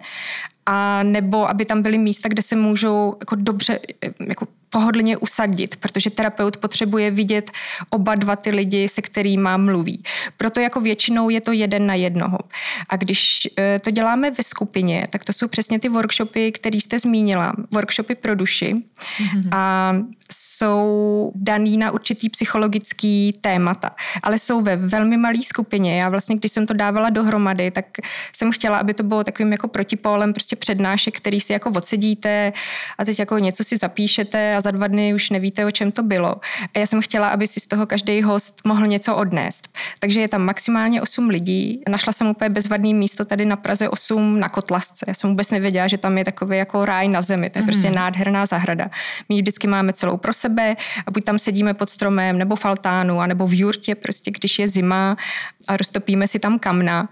a 0.66 1.04
nebo 1.04 1.50
aby 1.50 1.66
tam 1.66 1.82
byly 1.82 1.98
místa, 1.98 2.30
kde 2.30 2.42
se 2.42 2.56
můžou 2.56 3.16
jako 3.20 3.36
dobře 3.36 3.80
jako 4.28 4.48
pohodlně 4.72 5.18
usadit, 5.18 5.76
protože 5.76 6.10
terapeut 6.10 6.58
potřebuje 6.58 7.12
vidět 7.12 7.52
oba 7.90 8.16
dva 8.16 8.36
ty 8.36 8.52
lidi, 8.52 8.90
se 8.90 9.02
kterými 9.02 9.50
mluví. 9.58 10.04
Proto 10.38 10.60
jako 10.60 10.82
většinou 10.82 11.30
je 11.30 11.42
to 11.42 11.52
jeden 11.52 11.86
na 11.86 11.94
jednoho. 11.94 12.38
A 12.90 12.96
když 12.96 13.48
eh, 13.58 13.80
to 13.80 13.92
děláme 13.92 14.32
ve 14.32 14.44
skupině, 14.44 15.08
tak 15.12 15.26
to 15.26 15.34
jsou 15.34 15.48
přesně 15.48 15.80
ty 15.80 15.90
workshopy, 15.90 16.52
které 16.52 16.78
jste 16.78 17.00
zmínila. 17.00 17.54
Workshopy 17.74 18.16
pro 18.16 18.36
duši. 18.36 18.74
Mm-hmm. 18.74 19.50
A 19.52 19.94
jsou 20.34 21.32
daný 21.36 21.78
na 21.78 21.92
určitý 21.92 22.30
psychologický 22.30 23.34
témata, 23.42 23.90
ale 24.24 24.40
jsou 24.40 24.62
ve 24.62 24.76
velmi 24.76 25.18
malé 25.18 25.44
skupině. 25.44 26.00
Já 26.00 26.10
vlastně, 26.10 26.36
když 26.36 26.52
jsem 26.52 26.66
to 26.66 26.74
dávala 26.74 27.10
dohromady, 27.10 27.72
tak 27.72 27.86
jsem 28.34 28.52
chtěla, 28.52 28.78
aby 28.78 28.94
to 28.94 29.04
bylo 29.04 29.24
takovým 29.24 29.52
jako 29.52 29.68
protipólem 29.68 30.34
prostě 30.34 30.51
přednášek, 30.56 31.18
který 31.18 31.40
si 31.40 31.54
jako 31.54 31.70
odsedíte 31.70 32.54
a 32.98 33.06
teď 33.06 33.20
jako 33.20 33.38
něco 33.38 33.64
si 33.64 33.78
zapíšete 33.78 34.56
a 34.56 34.62
za 34.62 34.72
dva 34.72 34.88
dny 34.88 35.14
už 35.14 35.30
nevíte, 35.30 35.66
o 35.66 35.72
čem 35.72 35.92
to 35.92 36.04
bylo. 36.04 36.36
A 36.76 36.80
já 36.80 36.86
jsem 36.86 37.02
chtěla, 37.02 37.30
aby 37.30 37.48
si 37.48 37.60
z 37.60 37.66
toho 37.66 37.86
každý 37.86 38.22
host 38.22 38.62
mohl 38.64 38.88
něco 38.88 39.16
odnést. 39.16 39.68
Takže 40.00 40.22
je 40.22 40.28
tam 40.28 40.42
maximálně 40.42 41.02
8 41.02 41.30
lidí. 41.30 41.82
Našla 41.90 42.14
jsem 42.14 42.28
úplně 42.28 42.50
bezvadný 42.50 42.94
místo 42.94 43.26
tady 43.26 43.46
na 43.46 43.56
Praze 43.56 43.90
8 43.90 44.40
na 44.40 44.50
Kotlasce. 44.50 45.06
Já 45.08 45.14
jsem 45.14 45.30
vůbec 45.30 45.52
nevěděla, 45.52 45.88
že 45.88 45.98
tam 45.98 46.18
je 46.18 46.26
takový 46.26 46.58
jako 46.58 46.86
ráj 46.86 47.08
na 47.08 47.22
zemi. 47.22 47.50
To 47.50 47.60
je 47.60 47.62
mm. 47.62 47.68
prostě 47.68 47.88
mhm. 47.88 47.96
nádherná 47.96 48.46
zahrada. 48.46 48.90
My 49.30 49.42
vždycky 49.42 49.68
máme 49.68 49.94
celou 49.94 50.18
pro 50.18 50.34
sebe 50.34 50.76
a 51.08 51.12
buď 51.12 51.24
tam 51.24 51.40
sedíme 51.40 51.74
pod 51.74 51.90
stromem 51.90 52.38
nebo 52.38 52.56
v 52.56 52.66
altánu, 52.66 53.22
nebo 53.28 53.48
v 53.48 53.60
jurtě, 53.60 53.96
prostě 53.96 54.32
když 54.32 54.60
je 54.60 54.68
zima 54.68 55.18
a 55.68 55.78
roztopíme 55.78 56.28
si 56.28 56.40
tam 56.40 56.60
kamna. 56.60 57.10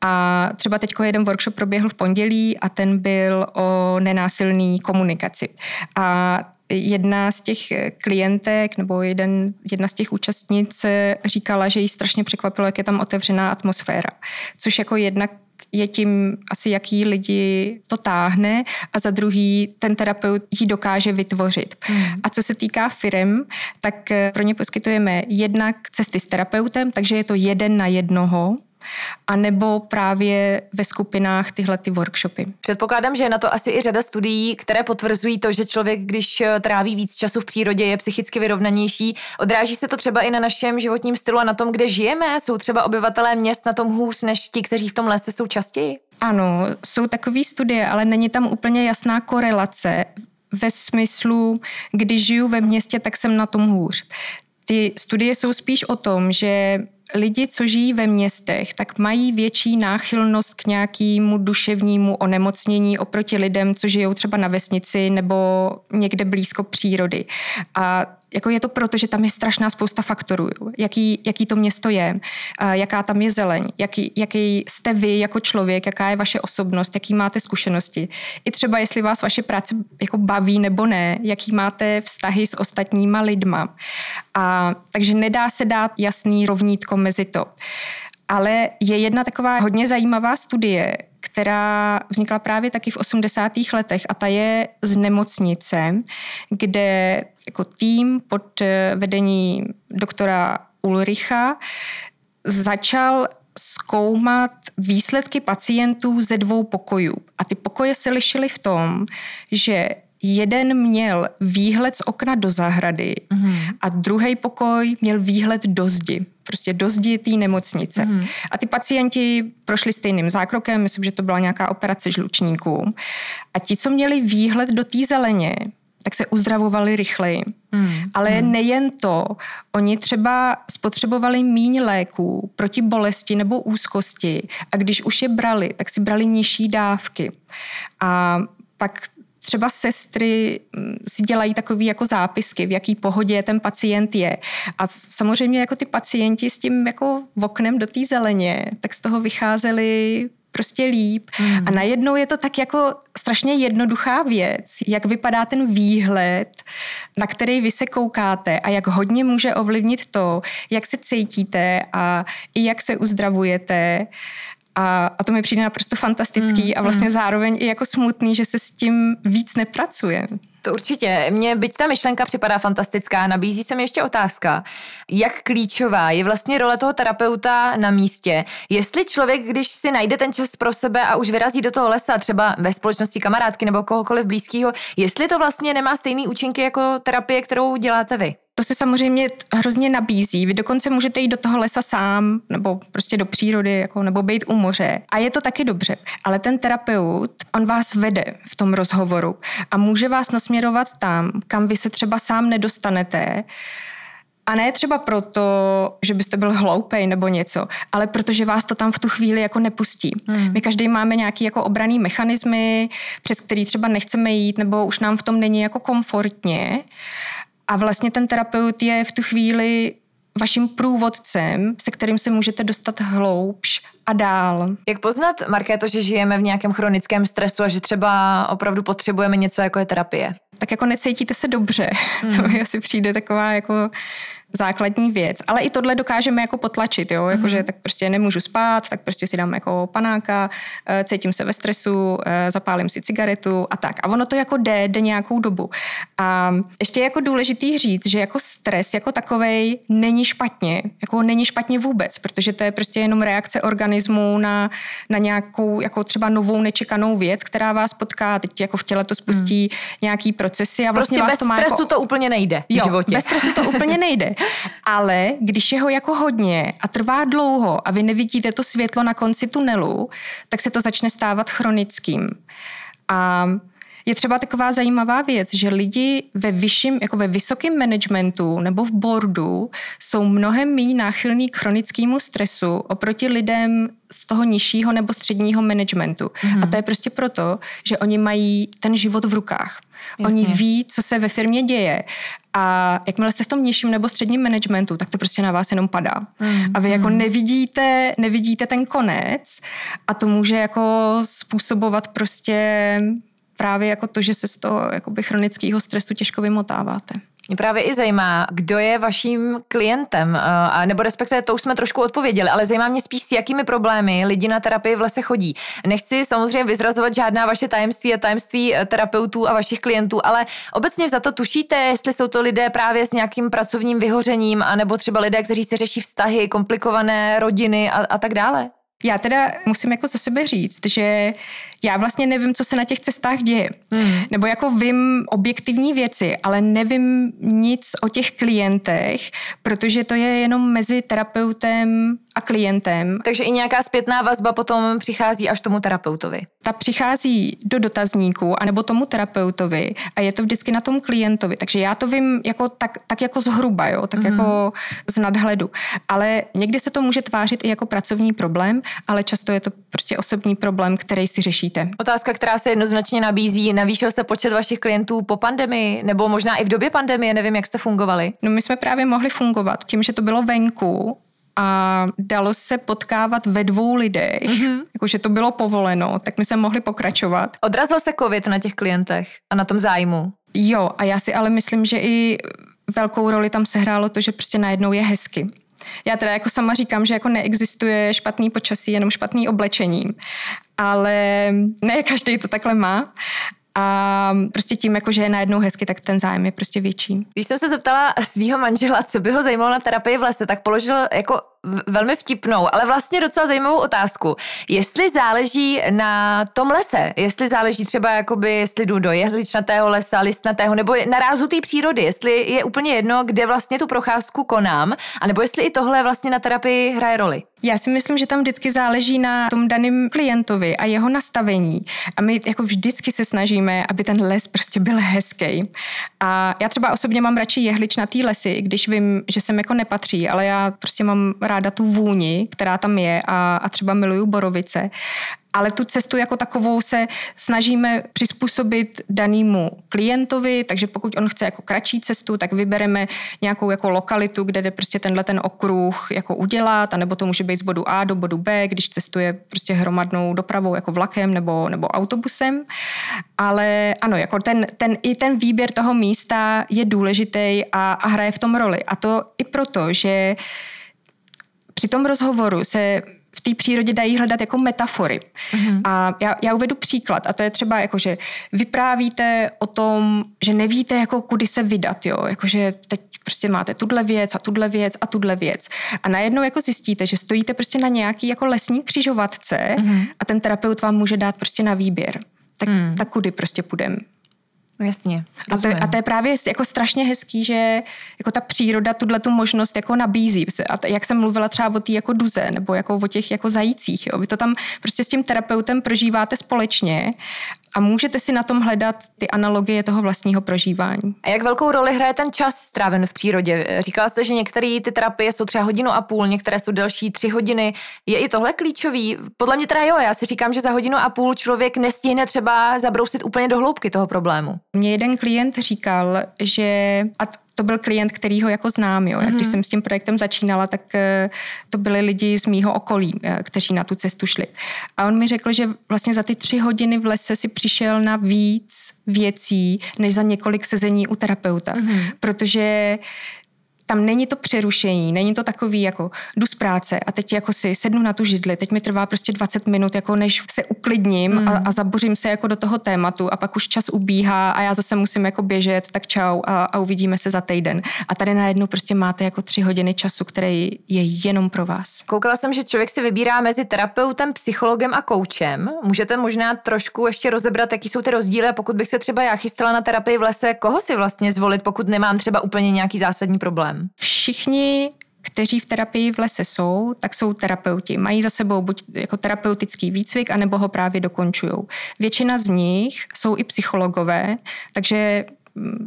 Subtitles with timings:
[0.00, 5.48] A třeba teď jeden workshop proběhl v pondělí a ten byl o nenásilné komunikaci.
[5.96, 7.58] A jedna z těch
[8.02, 10.86] klientek nebo jeden, jedna z těch účastnic
[11.24, 14.10] říkala, že jí strašně překvapilo, jak je tam otevřená atmosféra.
[14.58, 15.30] Což jako jednak
[15.72, 21.74] je tím asi, jaký lidi to táhne a za druhý ten terapeut ji dokáže vytvořit.
[21.84, 22.04] Hmm.
[22.22, 23.36] A co se týká firm,
[23.80, 28.56] tak pro ně poskytujeme jednak cesty s terapeutem, takže je to jeden na jednoho,
[29.26, 32.46] a nebo právě ve skupinách tyhle ty workshopy.
[32.60, 36.40] Předpokládám, že je na to asi i řada studií, které potvrzují to, že člověk, když
[36.40, 39.16] eh, tráví víc času v přírodě, je psychicky vyrovnanější.
[39.38, 42.40] Odráží se to třeba i na našem životním stylu a na tom, kde žijeme.
[42.40, 45.98] Jsou třeba obyvatelé měst na tom hůř než ti, kteří v tom lese jsou častěji?
[46.20, 50.04] Ano, jsou takové studie, ale není tam úplně jasná korelace
[50.52, 51.60] ve smyslu,
[51.92, 54.04] když žiju ve městě, tak jsem na tom hůř.
[54.64, 56.78] Ty studie jsou spíš o tom, že
[57.14, 63.74] lidi, co žijí ve městech, tak mají větší náchylnost k nějakému duševnímu onemocnění oproti lidem,
[63.74, 67.24] co žijou třeba na vesnici nebo někde blízko přírody.
[67.74, 70.48] A jako je to proto, že tam je strašná spousta faktorů.
[70.78, 72.14] Jaký, jaký to město je,
[72.72, 77.14] jaká tam je zeleň, jaký, jaký jste vy jako člověk, jaká je vaše osobnost, jaký
[77.14, 78.08] máte zkušenosti.
[78.44, 83.20] I třeba, jestli vás vaše práce jako baví nebo ne, jaký máte vztahy s ostatníma
[83.20, 83.74] lidma.
[84.34, 87.46] A, takže nedá se dát jasný rovnítko mezi to.
[88.28, 93.52] Ale je jedna taková hodně zajímavá studie, která vznikla právě taky v 80.
[93.72, 95.94] letech a ta je z nemocnice,
[96.50, 101.58] kde jako tým pod eh, vedení doktora Ulricha
[102.44, 103.26] začal
[103.58, 107.14] zkoumat výsledky pacientů ze dvou pokojů.
[107.38, 109.04] A ty pokoje se lišily v tom,
[109.52, 109.88] že
[110.22, 113.56] jeden měl výhled z okna do zahrady mm.
[113.80, 116.26] a druhý pokoj měl výhled do zdi.
[116.44, 118.04] Prostě do zdi té nemocnice.
[118.04, 118.22] Mm.
[118.50, 122.94] A ty pacienti prošli stejným zákrokem, myslím, že to byla nějaká operace žlučníků.
[123.54, 125.56] A ti, co měli výhled do té zeleně,
[126.02, 127.42] tak se uzdravovali rychleji.
[127.72, 128.02] Mm.
[128.14, 128.52] Ale mm.
[128.52, 129.26] nejen to,
[129.72, 135.88] oni třeba spotřebovali míň léků proti bolesti nebo úzkosti a když už je brali, tak
[135.88, 137.32] si brali nižší dávky.
[138.00, 138.40] A
[138.78, 139.00] pak
[139.44, 144.36] třeba sestry mm, si dělají takové jako zápisky, v jaký pohodě ten pacient je.
[144.78, 149.20] A samozřejmě jako ty pacienti s tím jako oknem do té zeleně, tak z toho
[149.20, 151.30] vycházeli prostě líp.
[151.40, 151.68] Mm.
[151.68, 156.48] A najednou je to tak jako strašně jednoduchá věc, jak vypadá ten výhled,
[157.18, 162.24] na který vy se koukáte a jak hodně může ovlivnit to, jak se cítíte a
[162.54, 164.06] i jak se uzdravujete.
[164.74, 167.10] A, a to mi přijde naprosto fantastický mm, a vlastně mm.
[167.10, 170.28] zároveň i jako smutný, že se s tím víc nepracuje.
[170.62, 171.26] To určitě.
[171.30, 174.64] Mně byť ta myšlenka připadá fantastická, nabízí se mi ještě otázka,
[175.10, 178.44] jak klíčová je vlastně role toho terapeuta na místě.
[178.68, 182.18] Jestli člověk, když si najde ten čas pro sebe a už vyrazí do toho lesa,
[182.18, 187.42] třeba ve společnosti kamarádky nebo kohokoliv blízkého, jestli to vlastně nemá stejný účinky jako terapie,
[187.42, 188.34] kterou děláte vy?
[188.60, 190.46] To se samozřejmě hrozně nabízí.
[190.46, 194.44] Vy dokonce můžete jít do toho lesa sám, nebo prostě do přírody, jako, nebo být
[194.48, 195.02] u moře.
[195.12, 195.96] A je to taky dobře.
[196.24, 199.36] Ale ten terapeut, on vás vede v tom rozhovoru
[199.70, 203.44] a může vás nasměrovat tam, kam vy se třeba sám nedostanete.
[204.46, 205.42] A ne třeba proto,
[206.02, 209.60] že byste byl hloupej nebo něco, ale protože vás to tam v tu chvíli jako
[209.60, 210.12] nepustí.
[210.26, 210.52] Hmm.
[210.52, 212.88] My každý máme nějaký jako obraný mechanismy,
[213.22, 216.80] přes který třeba nechceme jít, nebo už nám v tom není jako komfortně.
[217.70, 219.94] A vlastně ten terapeut je v tu chvíli
[220.40, 224.76] vaším průvodcem, se kterým se můžete dostat hloubš a dál.
[224.88, 229.62] Jak poznat, Markéto, že žijeme v nějakém chronickém stresu a že třeba opravdu potřebujeme něco
[229.62, 230.34] jako je terapie?
[230.58, 231.90] Tak jako necítíte se dobře.
[232.22, 232.36] Hmm.
[232.36, 233.90] To mi asi přijde taková jako
[234.52, 235.36] základní věc.
[235.46, 237.64] Ale i tohle dokážeme jako potlačit, jo, jakože mm.
[237.64, 240.50] tak prostě nemůžu spát, tak prostě si dám jako panáka,
[240.86, 243.96] eh, cítím se ve stresu, eh, zapálím si cigaretu a tak.
[244.02, 245.70] A ono to jako jde, jde nějakou dobu.
[246.18, 251.44] A ještě je jako důležitý říct, že jako stres jako takovej není špatně, jako není
[251.44, 254.70] špatně vůbec, protože to je prostě jenom reakce organismu na,
[255.10, 259.14] na nějakou jako třeba novou nečekanou věc, která vás potká, teď jako v těle to
[259.14, 259.78] spustí mm.
[260.02, 261.94] nějaký procesy a vlastně prostě vás bez to má stresu jako...
[261.94, 263.12] to úplně nejde v jo, životě.
[263.12, 264.34] bez stresu to úplně nejde.
[264.86, 269.14] Ale když je ho jako hodně a trvá dlouho a vy nevidíte to světlo na
[269.14, 270.10] konci tunelu,
[270.48, 272.26] tak se to začne stávat chronickým.
[273.08, 273.48] A
[274.06, 278.90] je třeba taková zajímavá věc, že lidi ve vyšším, jako ve vysokém managementu nebo v
[278.90, 279.70] boardu
[280.00, 286.24] jsou mnohem méně náchylní k chronickému stresu oproti lidem z toho nižšího nebo středního managementu.
[286.24, 286.62] Mm-hmm.
[286.62, 289.80] A to je prostě proto, že oni mají ten život v rukách.
[290.18, 290.36] Jasně.
[290.46, 292.02] Oni ví, co se ve firmě děje.
[292.54, 295.88] A jakmile jste v tom nižším nebo středním managementu, tak to prostě na vás jenom
[295.88, 296.14] padá.
[296.40, 296.64] Mm.
[296.74, 297.18] A vy jako mm.
[297.18, 299.60] nevidíte, nevidíte ten konec
[300.06, 303.00] a to může jako způsobovat prostě
[303.56, 307.14] právě jako to, že se z toho jakoby chronického stresu těžko vymotáváte.
[307.50, 310.40] Mě právě i zajímá, kdo je vaším klientem, eh,
[310.70, 314.24] a nebo respektive to už jsme trošku odpověděli, ale zajímá mě spíš, s jakými problémy
[314.26, 315.54] lidi na terapii v lese chodí.
[315.86, 321.08] Nechci samozřejmě vyzrazovat žádná vaše tajemství a tajemství eh, terapeutů a vašich klientů, ale obecně
[321.08, 325.42] za to tušíte, jestli jsou to lidé právě s nějakým pracovním vyhořením, anebo třeba lidé,
[325.42, 328.70] kteří se řeší vztahy, komplikované rodiny a, a tak dále?
[329.04, 331.32] Já teda musím jako za sebe říct, že
[331.84, 333.70] já vlastně nevím, co se na těch cestách děje.
[333.92, 334.22] Hmm.
[334.30, 339.30] Nebo jako vím objektivní věci, ale nevím nic o těch klientech,
[339.62, 343.18] protože to je jenom mezi terapeutem a klientem.
[343.24, 346.40] Takže i nějaká zpětná vazba potom přichází až tomu terapeutovi.
[346.62, 351.56] Ta přichází do dotazníku anebo tomu terapeutovi a je to vždycky na tom klientovi.
[351.56, 354.38] Takže já to vím jako tak, tak jako zhruba, jo, tak mm-hmm.
[354.38, 354.72] jako
[355.10, 355.70] z nadhledu.
[356.08, 360.16] Ale někdy se to může tvářit i jako pracovní problém, ale často je to prostě
[360.16, 361.96] osobní problém, který si řešíte.
[361.98, 363.72] Otázka, která se jednoznačně nabízí.
[363.72, 367.34] Navýšil se počet vašich klientů po pandemii nebo možná i v době pandemie?
[367.34, 368.32] Nevím, jak jste fungovali.
[368.42, 371.18] No my jsme právě mohli fungovat tím, že to bylo venku
[371.56, 374.82] a dalo se potkávat ve dvou lidech, mm-hmm.
[374.94, 377.56] jakože to bylo povoleno, tak my jsme mohli pokračovat.
[377.60, 380.32] Odrazil se covid na těch klientech a na tom zájmu?
[380.54, 382.38] Jo, a já si ale myslím, že i
[382.96, 385.46] velkou roli tam sehrálo to, že prostě najednou je hezky.
[386.04, 390.04] Já teda jako sama říkám, že jako neexistuje špatný počasí, jenom špatný oblečení,
[390.78, 391.14] ale
[391.82, 393.12] ne každý to takhle má.
[393.74, 397.26] A prostě tím, jako, že je najednou hezky, tak ten zájem je prostě větší.
[397.34, 400.62] Když jsem se zeptala svého manžela, co by ho zajímalo na terapii v lese, tak
[400.62, 401.40] položil jako
[401.86, 404.36] velmi vtipnou, ale vlastně docela zajímavou otázku.
[404.68, 410.74] Jestli záleží na tom lese, jestli záleží třeba jakoby, jestli jdu do jehličnatého lesa, listnatého,
[410.74, 415.42] nebo na rázu té přírody, jestli je úplně jedno, kde vlastně tu procházku konám, anebo
[415.42, 417.42] jestli i tohle vlastně na terapii hraje roli.
[417.62, 421.80] Já si myslím, že tam vždycky záleží na tom daném klientovi a jeho nastavení.
[422.16, 425.70] A my jako vždycky se snažíme, aby ten les prostě byl hezký.
[426.20, 430.44] A já třeba osobně mám radši jehličnatý lesy, když vím, že sem jako nepatří, ale
[430.44, 434.90] já prostě mám ráda tu vůni, která tam je a, a třeba miluju borovice.
[435.52, 441.62] Ale tu cestu jako takovou se snažíme přizpůsobit danému klientovi, takže pokud on chce jako
[441.62, 443.06] kratší cestu, tak vybereme
[443.42, 447.56] nějakou jako lokalitu, kde jde prostě tenhle ten okruh jako udělat, anebo to může být
[447.56, 451.88] z bodu A do bodu B, když cestuje prostě hromadnou dopravou jako vlakem nebo, nebo
[451.88, 452.64] autobusem.
[453.38, 458.32] Ale ano, jako ten, ten, i ten výběr toho místa je důležitý a, a hraje
[458.32, 458.84] v tom roli.
[458.84, 460.36] A to i proto, že
[461.74, 463.02] při tom rozhovoru se
[463.36, 465.20] v té přírodě dají hledat jako metafory.
[465.52, 465.80] Mm-hmm.
[465.84, 468.18] A já, já uvedu příklad a to je třeba jako, že
[468.52, 474.02] vyprávíte o tom, že nevíte jako kudy se vydat, jo, jakože teď prostě máte tuhle
[474.04, 475.68] věc a tuhle věc a tuhle věc.
[476.02, 480.08] A najednou jako zjistíte, že stojíte prostě na nějaký jako lesní křižovatce mm-hmm.
[480.20, 482.20] a ten terapeut vám může dát prostě na výběr.
[482.56, 482.94] Tak, mm.
[482.98, 483.96] tak kudy prostě půjdeme.
[484.80, 485.24] Jasně.
[485.50, 487.82] A to, a to je právě jako strašně hezký, že
[488.18, 490.46] jako ta příroda tuhle tu možnost jako nabízí.
[490.70, 493.50] A t- jak jsem mluvila třeba o té jako duze nebo jako o těch jako
[493.50, 494.06] zajících.
[494.06, 494.18] Jo.
[494.18, 497.10] Vy to tam prostě s tím terapeutem prožíváte společně
[497.76, 501.14] a můžete si na tom hledat ty analogie toho vlastního prožívání.
[501.22, 503.66] A jak velkou roli hraje ten čas stráven v přírodě?
[503.80, 507.28] Říkala jste, že některé ty terapie jsou třeba hodinu a půl, některé jsou delší tři
[507.28, 507.74] hodiny.
[508.06, 509.16] Je i tohle klíčový?
[509.36, 512.78] Podle mě teda jo, já si říkám, že za hodinu a půl člověk nestihne třeba
[512.78, 514.54] zabrousit úplně do hloubky toho problému.
[514.72, 517.24] Mě jeden klient říkal, že a
[517.60, 519.08] to byl klient, který ho jako znám.
[519.08, 519.20] Jo.
[519.34, 521.30] Když jsem s tím projektem začínala, tak eh,
[521.70, 524.46] to byli lidi z mýho okolí, eh, kteří na tu cestu šli.
[524.96, 528.16] A on mi řekl, že vlastně za ty tři hodiny v lese si přišel na
[528.16, 531.74] víc věcí, než za několik sezení u terapeuta.
[531.74, 532.12] Mm-hmm.
[532.20, 532.98] Protože
[533.90, 537.74] tam není to přerušení, není to takový jako jdu z práce a teď jako si
[537.74, 541.48] sednu na tu židli, teď mi trvá prostě 20 minut, jako než se uklidním mm.
[541.48, 544.74] a, a zabořím se jako do toho tématu a pak už čas ubíhá a já
[544.74, 547.82] zase musím jako běžet, tak čau a, a uvidíme se za týden.
[548.08, 552.02] A tady najednou prostě máte jako tři hodiny času, který je jenom pro vás.
[552.02, 555.70] Koukala jsem, že člověk si vybírá mezi terapeutem, psychologem a koučem.
[555.82, 559.36] Můžete možná trošku ještě rozebrat, jaký jsou ty rozdíly a pokud bych se třeba já
[559.36, 563.38] chystala na terapii v lese, koho si vlastně zvolit, pokud nemám třeba úplně nějaký zásadní
[563.38, 563.79] problém?
[564.00, 564.90] Všichni
[565.22, 567.96] kteří v terapii v lese jsou, tak jsou terapeuti.
[567.96, 571.52] Mají za sebou buď jako terapeutický výcvik, anebo ho právě dokončují.
[572.00, 574.36] Většina z nich jsou i psychologové,
[574.72, 575.24] takže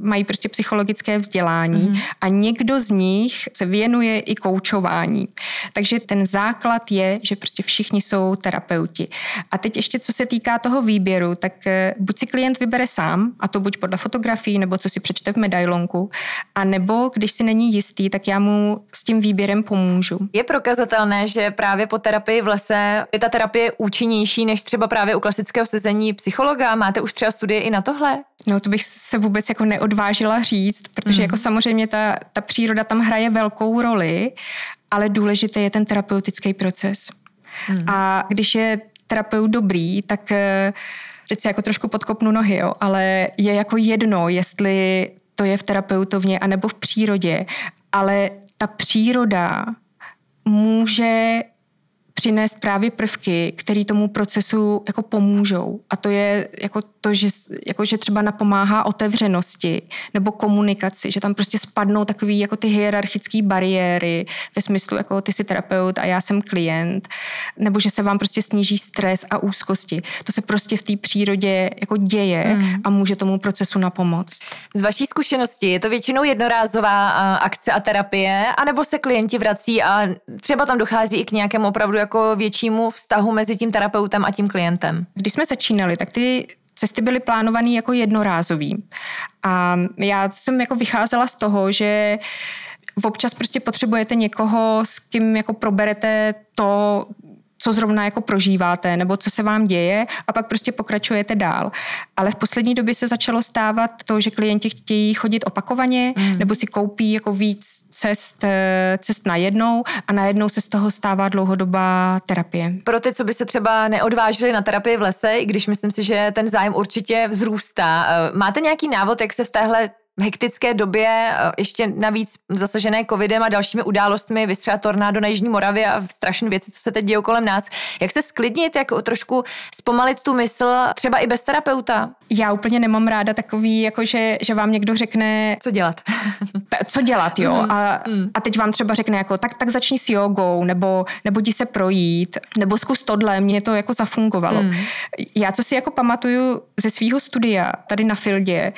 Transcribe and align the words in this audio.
mají 0.01 0.23
prostě 0.23 0.49
psychologické 0.49 1.17
vzdělání 1.17 1.83
mm. 1.83 1.97
a 2.21 2.27
někdo 2.27 2.79
z 2.79 2.89
nich 2.89 3.49
se 3.53 3.65
věnuje 3.65 4.19
i 4.19 4.35
koučování. 4.35 5.27
Takže 5.73 5.99
ten 5.99 6.25
základ 6.25 6.91
je, 6.91 7.19
že 7.23 7.35
prostě 7.35 7.63
všichni 7.63 8.01
jsou 8.01 8.35
terapeuti. 8.35 9.07
A 9.51 9.57
teď 9.57 9.75
ještě 9.75 9.99
co 9.99 10.13
se 10.13 10.25
týká 10.25 10.59
toho 10.59 10.81
výběru, 10.81 11.35
tak 11.35 11.67
eh, 11.67 11.95
buď 11.99 12.19
si 12.19 12.27
klient 12.27 12.59
vybere 12.59 12.87
sám, 12.87 13.31
a 13.39 13.47
to 13.47 13.59
buď 13.59 13.77
podle 13.77 13.97
fotografií, 13.97 14.59
nebo 14.59 14.77
co 14.77 14.89
si 14.89 14.99
přečte 14.99 15.33
v 15.33 15.35
medailonku, 15.35 16.09
a 16.55 16.63
nebo 16.63 17.11
když 17.13 17.31
si 17.31 17.43
není 17.43 17.73
jistý, 17.73 18.09
tak 18.09 18.27
já 18.27 18.39
mu 18.39 18.85
s 18.95 19.03
tím 19.03 19.21
výběrem 19.21 19.63
pomůžu. 19.63 20.19
Je 20.33 20.43
prokazatelné, 20.43 21.27
že 21.27 21.51
právě 21.51 21.87
po 21.87 21.97
terapii 21.97 22.41
v 22.41 22.47
lese 22.47 23.05
je 23.11 23.19
ta 23.19 23.29
terapie 23.29 23.71
účinnější 23.77 24.45
než 24.45 24.61
třeba 24.61 24.87
právě 24.87 25.15
u 25.15 25.19
klasického 25.19 25.65
sezení 25.65 26.13
psychologa? 26.13 26.75
Máte 26.75 27.01
už 27.01 27.13
třeba 27.13 27.31
studie 27.31 27.61
i 27.61 27.69
na 27.69 27.81
tohle? 27.81 28.23
No 28.47 28.59
to 28.59 28.69
bych 28.69 28.85
se 28.85 29.17
vůbec 29.17 29.49
jako 29.49 29.62
neodvážila 29.65 30.41
říct, 30.41 30.81
protože 30.93 31.21
mm. 31.21 31.21
jako 31.21 31.37
samozřejmě 31.37 31.87
ta, 31.87 32.15
ta 32.33 32.41
příroda 32.41 32.83
tam 32.83 32.99
hraje 32.99 33.29
velkou 33.29 33.81
roli, 33.81 34.31
ale 34.91 35.09
důležitý 35.09 35.63
je 35.63 35.69
ten 35.69 35.85
terapeutický 35.85 36.53
proces. 36.53 37.09
Mm. 37.69 37.89
A 37.89 38.23
když 38.29 38.55
je 38.55 38.77
terapeut 39.07 39.51
dobrý, 39.51 40.01
tak 40.01 40.31
eh, 40.31 40.73
teď 41.29 41.41
se 41.41 41.47
jako 41.47 41.61
trošku 41.61 41.87
podkopnu 41.87 42.31
nohy, 42.31 42.55
jo, 42.55 42.73
ale 42.81 43.27
je 43.37 43.53
jako 43.53 43.77
jedno, 43.77 44.29
jestli 44.29 45.09
to 45.35 45.43
je 45.43 45.57
v 45.57 45.63
terapeutovně 45.63 46.39
anebo 46.39 46.67
v 46.67 46.73
přírodě, 46.73 47.45
ale 47.91 48.29
ta 48.57 48.67
příroda 48.67 49.65
může 50.45 51.43
přinést 52.23 52.59
právě 52.59 52.91
prvky, 52.91 53.53
které 53.57 53.85
tomu 53.85 54.07
procesu 54.07 54.83
jako 54.87 55.01
pomůžou. 55.01 55.79
A 55.89 55.95
to 55.95 56.09
je 56.09 56.49
jako 56.61 56.81
to, 57.01 57.13
že, 57.13 57.27
jako 57.67 57.85
že 57.85 57.97
třeba 57.97 58.21
napomáhá 58.21 58.85
otevřenosti 58.85 59.81
nebo 60.13 60.31
komunikaci, 60.31 61.11
že 61.11 61.19
tam 61.19 61.33
prostě 61.33 61.57
spadnou 61.57 62.05
takový 62.05 62.39
jako 62.39 62.55
ty 62.55 62.67
hierarchické 62.67 63.41
bariéry 63.41 64.25
ve 64.55 64.61
smyslu 64.61 64.97
jako 64.97 65.21
ty 65.21 65.33
jsi 65.33 65.43
terapeut 65.43 65.99
a 65.99 66.05
já 66.05 66.21
jsem 66.21 66.41
klient, 66.41 67.07
nebo 67.57 67.79
že 67.79 67.89
se 67.89 68.03
vám 68.03 68.17
prostě 68.19 68.41
sníží 68.41 68.77
stres 68.77 69.25
a 69.29 69.37
úzkosti. 69.37 70.01
To 70.23 70.31
se 70.31 70.41
prostě 70.41 70.77
v 70.77 70.83
té 70.83 70.97
přírodě 70.97 71.69
jako 71.81 71.97
děje 71.97 72.55
mm. 72.55 72.81
a 72.83 72.89
může 72.89 73.15
tomu 73.15 73.39
procesu 73.39 73.79
napomoct. 73.79 74.39
Z 74.75 74.81
vaší 74.81 75.05
zkušenosti 75.05 75.67
je 75.67 75.79
to 75.79 75.89
většinou 75.89 76.23
jednorázová 76.23 77.09
akce 77.35 77.71
a 77.71 77.79
terapie, 77.79 78.45
anebo 78.57 78.85
se 78.85 78.99
klienti 78.99 79.37
vrací 79.37 79.83
a 79.83 80.07
třeba 80.41 80.65
tam 80.65 80.77
dochází 80.77 81.17
i 81.17 81.25
k 81.25 81.31
nějakému 81.31 81.67
opravdu 81.67 81.97
jako 81.97 82.12
většímu 82.35 82.89
vztahu 82.89 83.31
mezi 83.31 83.57
tím 83.57 83.71
terapeutem 83.71 84.25
a 84.25 84.31
tím 84.31 84.47
klientem? 84.47 85.05
Když 85.13 85.33
jsme 85.33 85.45
začínali, 85.45 85.97
tak 85.97 86.11
ty 86.11 86.47
cesty 86.75 87.01
byly 87.01 87.19
plánované 87.19 87.69
jako 87.69 87.93
jednorázový. 87.93 88.85
A 89.43 89.77
já 89.97 90.29
jsem 90.29 90.61
jako 90.61 90.75
vycházela 90.75 91.27
z 91.27 91.35
toho, 91.35 91.71
že 91.71 92.19
občas 93.03 93.33
prostě 93.33 93.59
potřebujete 93.59 94.15
někoho, 94.15 94.81
s 94.83 94.99
kým 94.99 95.35
jako 95.35 95.53
proberete 95.53 96.35
to, 96.55 97.05
co 97.57 97.73
zrovna 97.73 98.05
jako 98.05 98.21
prožíváte 98.21 98.97
nebo 98.97 99.17
co 99.17 99.29
se 99.29 99.43
vám 99.43 99.67
děje 99.67 100.05
a 100.27 100.33
pak 100.33 100.47
prostě 100.47 100.71
pokračujete 100.71 101.35
dál. 101.35 101.71
Ale 102.17 102.31
v 102.31 102.35
poslední 102.35 102.75
době 102.75 102.95
se 102.95 103.07
začalo 103.07 103.43
stávat 103.43 103.91
to, 104.05 104.21
že 104.21 104.31
klienti 104.31 104.69
chtějí 104.69 105.13
chodit 105.13 105.43
opakovaně 105.45 106.13
mm. 106.17 106.39
nebo 106.39 106.55
si 106.55 106.67
koupí 106.67 107.11
jako 107.11 107.33
víc 107.33 107.65
cest, 107.89 108.43
eh, 108.43 108.99
cest 109.01 109.25
na 109.25 109.35
jednou 109.35 109.83
a 110.07 110.13
najednou 110.13 110.49
se 110.49 110.61
z 110.61 110.67
toho 110.67 110.91
stává 110.91 111.29
dlouhodobá 111.29 112.19
terapie. 112.25 112.73
Pro 112.83 112.99
ty, 112.99 113.13
co 113.13 113.23
by 113.23 113.33
se 113.33 113.45
třeba 113.45 113.87
neodvážili 113.87 114.51
na 114.51 114.61
terapii 114.61 114.97
v 114.97 115.01
lese, 115.01 115.37
i 115.37 115.45
když 115.45 115.67
myslím 115.67 115.91
si, 115.91 116.03
že 116.03 116.31
ten 116.35 116.47
zájem 116.47 116.75
určitě 116.75 117.27
vzrůstá, 117.31 118.05
eh, 118.07 118.37
máte 118.37 118.61
nějaký 118.61 118.87
návod, 118.87 119.21
jak 119.21 119.33
se 119.33 119.43
v 119.43 119.51
téhle 119.51 119.89
hektické 120.21 120.73
době, 120.73 121.07
eh, 121.07 121.51
ještě 121.57 121.87
navíc 121.87 122.35
zasažené 122.49 123.05
covidem 123.09 123.43
a 123.43 123.49
dalšími 123.49 123.83
událostmi, 123.83 124.47
vystřela 124.47 124.77
tornádo 124.77 125.21
na 125.21 125.27
Jižní 125.27 125.49
Moravě 125.49 125.87
a 125.87 126.01
strašné 126.01 126.49
věci, 126.49 126.71
co 126.71 126.79
se 126.79 126.91
teď 126.91 127.05
dějí 127.05 127.21
kolem 127.21 127.45
nás. 127.45 127.69
Jak 128.01 128.11
se 128.11 128.21
sklidnit, 128.21 128.75
jak 128.75 128.87
trošku 129.03 129.43
zpomalit 129.75 130.23
tu 130.23 130.33
mysl, 130.33 130.71
třeba 130.95 131.17
i 131.17 131.27
bez 131.27 131.43
terapeuta? 131.43 132.09
Já 132.29 132.53
úplně 132.53 132.79
nemám 132.79 133.07
ráda 133.07 133.33
takový, 133.33 133.81
jako 133.81 134.05
že, 134.05 134.37
že 134.41 134.53
vám 134.53 134.71
někdo 134.71 134.95
řekne... 134.95 135.57
Co 135.63 135.71
dělat? 135.71 136.01
co 136.85 137.01
dělat, 137.01 137.39
jo. 137.39 137.53
Mm, 137.53 137.71
a, 137.71 138.03
mm. 138.07 138.29
a 138.33 138.41
teď 138.41 138.57
vám 138.57 138.71
třeba 138.71 138.93
řekne 138.93 139.17
jako, 139.17 139.37
tak, 139.37 139.57
tak 139.57 139.69
začni 139.69 139.99
s 139.99 140.09
jogou, 140.09 140.63
nebo, 140.63 141.05
nebo 141.25 141.39
jdi 141.39 141.53
se 141.53 141.65
projít, 141.65 142.37
nebo 142.57 142.77
zkus 142.77 143.03
tohle, 143.03 143.41
mně 143.41 143.61
to 143.61 143.73
jako 143.73 143.93
zafungovalo. 143.93 144.63
Mm. 144.63 144.71
Já, 145.35 145.51
co 145.51 145.63
si 145.63 145.75
jako 145.75 145.91
pamatuju 145.91 146.61
ze 146.83 146.89
svého 146.89 147.19
studia 147.19 147.71
tady 147.87 148.03
na 148.03 148.15
Fieldě, 148.15 148.73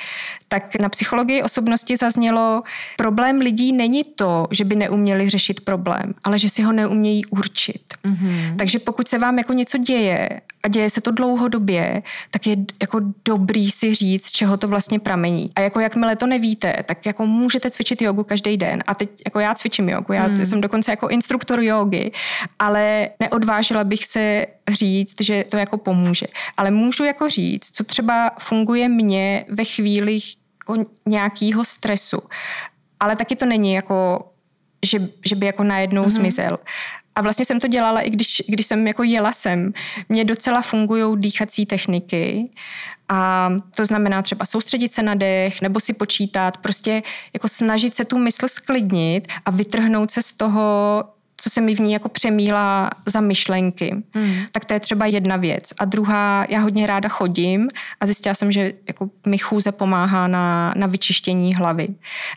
tak 0.48 0.76
na 0.76 0.88
psychologii 0.88 1.25
osobnosti 1.42 1.96
zaznělo, 1.96 2.62
problém 2.96 3.38
lidí 3.38 3.72
není 3.72 4.04
to, 4.04 4.48
že 4.50 4.64
by 4.64 4.76
neuměli 4.76 5.30
řešit 5.30 5.60
problém, 5.60 6.14
ale 6.24 6.38
že 6.38 6.48
si 6.48 6.62
ho 6.62 6.72
neumějí 6.72 7.24
určit. 7.24 7.82
Mm-hmm. 8.04 8.56
Takže 8.56 8.78
pokud 8.78 9.08
se 9.08 9.18
vám 9.18 9.38
jako 9.38 9.52
něco 9.52 9.78
děje 9.78 10.28
a 10.62 10.68
děje 10.68 10.90
se 10.90 11.00
to 11.00 11.10
dlouhodobě, 11.10 12.02
tak 12.30 12.46
je 12.46 12.56
jako 12.80 13.00
dobrý 13.24 13.70
si 13.70 13.94
říct, 13.94 14.30
čeho 14.30 14.56
to 14.56 14.68
vlastně 14.68 14.98
pramení. 14.98 15.50
A 15.56 15.60
jako 15.60 15.80
jakmile 15.80 16.16
to 16.16 16.26
nevíte, 16.26 16.74
tak 16.86 17.06
jako 17.06 17.26
můžete 17.26 17.70
cvičit 17.70 18.02
jogu 18.02 18.24
každý 18.24 18.56
den. 18.56 18.82
A 18.86 18.94
teď 18.94 19.10
jako 19.24 19.40
já 19.40 19.54
cvičím 19.54 19.88
jogu, 19.88 20.12
já 20.12 20.28
mm. 20.28 20.46
jsem 20.46 20.60
dokonce 20.60 20.92
jako 20.92 21.08
instruktor 21.08 21.60
jogy, 21.60 22.10
ale 22.58 23.08
neodvážila 23.20 23.84
bych 23.84 24.04
se 24.04 24.46
říct, 24.68 25.20
že 25.20 25.44
to 25.44 25.56
jako 25.56 25.78
pomůže. 25.78 26.26
Ale 26.56 26.70
můžu 26.70 27.04
jako 27.04 27.28
říct, 27.28 27.70
co 27.76 27.84
třeba 27.84 28.30
funguje 28.38 28.88
mně 28.88 29.44
ve 29.48 29.64
chvílích 29.64 30.36
jako 30.68 30.90
nějakého 31.06 31.64
stresu. 31.64 32.22
Ale 33.00 33.16
taky 33.16 33.36
to 33.36 33.46
není 33.46 33.72
jako, 33.72 34.28
že, 34.86 35.08
že 35.26 35.36
by 35.36 35.46
jako 35.46 35.64
najednou 35.64 36.04
mm-hmm. 36.04 36.10
zmizel. 36.10 36.58
A 37.14 37.22
vlastně 37.22 37.44
jsem 37.44 37.60
to 37.60 37.68
dělala, 37.68 38.00
i 38.00 38.10
když, 38.10 38.42
když 38.48 38.66
jsem 38.66 38.86
jako 38.86 39.02
jela 39.02 39.32
sem. 39.32 39.72
Mně 40.08 40.24
docela 40.24 40.62
fungují 40.62 41.20
dýchací 41.20 41.66
techniky 41.66 42.50
a 43.08 43.50
to 43.76 43.84
znamená 43.84 44.22
třeba 44.22 44.44
soustředit 44.44 44.92
se 44.92 45.02
na 45.02 45.14
dech 45.14 45.62
nebo 45.62 45.80
si 45.80 45.92
počítat, 45.92 46.56
prostě 46.56 47.02
jako 47.32 47.48
snažit 47.48 47.94
se 47.94 48.04
tu 48.04 48.18
mysl 48.18 48.48
sklidnit 48.48 49.28
a 49.44 49.50
vytrhnout 49.50 50.10
se 50.10 50.22
z 50.22 50.32
toho 50.32 51.04
co 51.36 51.50
se 51.50 51.60
mi 51.60 51.74
v 51.74 51.80
ní 51.80 51.92
jako 51.92 52.08
přemíla 52.08 52.90
za 53.06 53.20
myšlenky. 53.20 54.02
Hmm. 54.14 54.34
Tak 54.52 54.64
to 54.64 54.74
je 54.74 54.80
třeba 54.80 55.06
jedna 55.06 55.36
věc. 55.36 55.72
A 55.78 55.84
druhá, 55.84 56.46
já 56.48 56.60
hodně 56.60 56.86
ráda 56.86 57.08
chodím 57.08 57.68
a 58.00 58.06
zjistila 58.06 58.34
jsem, 58.34 58.52
že 58.52 58.72
jako 58.88 59.10
mi 59.26 59.38
chůze 59.38 59.72
pomáhá 59.72 60.26
na, 60.26 60.74
na 60.76 60.86
vyčištění 60.86 61.54
hlavy. 61.54 61.88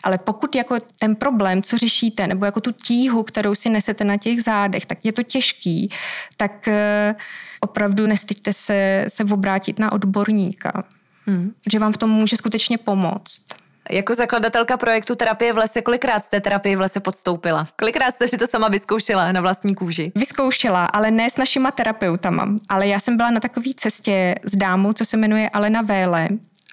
Ale 0.04 0.18
pokud 0.18 0.54
jako 0.54 0.76
ten 0.98 1.16
problém, 1.16 1.62
co 1.62 1.78
řešíte, 1.78 2.26
nebo 2.26 2.44
jako 2.44 2.60
tu 2.60 2.72
tíhu, 2.72 3.22
kterou 3.22 3.54
si 3.54 3.68
nesete 3.68 4.04
na 4.04 4.16
těch 4.16 4.42
zádech, 4.42 4.86
tak 4.86 5.04
je 5.04 5.12
to 5.12 5.22
těžký, 5.22 5.90
tak 6.36 6.68
uh, 6.68 7.18
opravdu 7.60 8.06
nestyďte 8.06 8.52
se, 8.52 9.06
se 9.08 9.24
obrátit 9.24 9.78
na 9.78 9.92
odborníka. 9.92 10.84
Hmm. 11.26 11.52
Že 11.72 11.78
vám 11.78 11.92
v 11.92 11.96
tom 11.96 12.10
může 12.10 12.36
skutečně 12.36 12.78
pomoct. 12.78 13.42
Jako 13.92 14.14
zakladatelka 14.14 14.76
projektu 14.76 15.14
Terapie 15.14 15.52
v 15.52 15.58
lese, 15.58 15.82
kolikrát 15.82 16.24
jste 16.24 16.40
terapii 16.40 16.76
v 16.76 16.80
lese 16.80 17.00
podstoupila? 17.00 17.66
Kolikrát 17.78 18.14
jste 18.14 18.28
si 18.28 18.38
to 18.38 18.46
sama 18.46 18.68
vyzkoušela 18.68 19.32
na 19.32 19.40
vlastní 19.40 19.74
kůži? 19.74 20.12
Vyzkoušela, 20.14 20.86
ale 20.86 21.10
ne 21.10 21.30
s 21.30 21.36
našima 21.36 21.70
terapeutama. 21.70 22.48
Ale 22.68 22.86
já 22.86 22.98
jsem 22.98 23.16
byla 23.16 23.30
na 23.30 23.40
takové 23.40 23.70
cestě 23.76 24.34
s 24.42 24.56
dámou, 24.56 24.92
co 24.92 25.04
se 25.04 25.16
jmenuje 25.16 25.50
Alena 25.50 25.82
Véle 25.82 26.28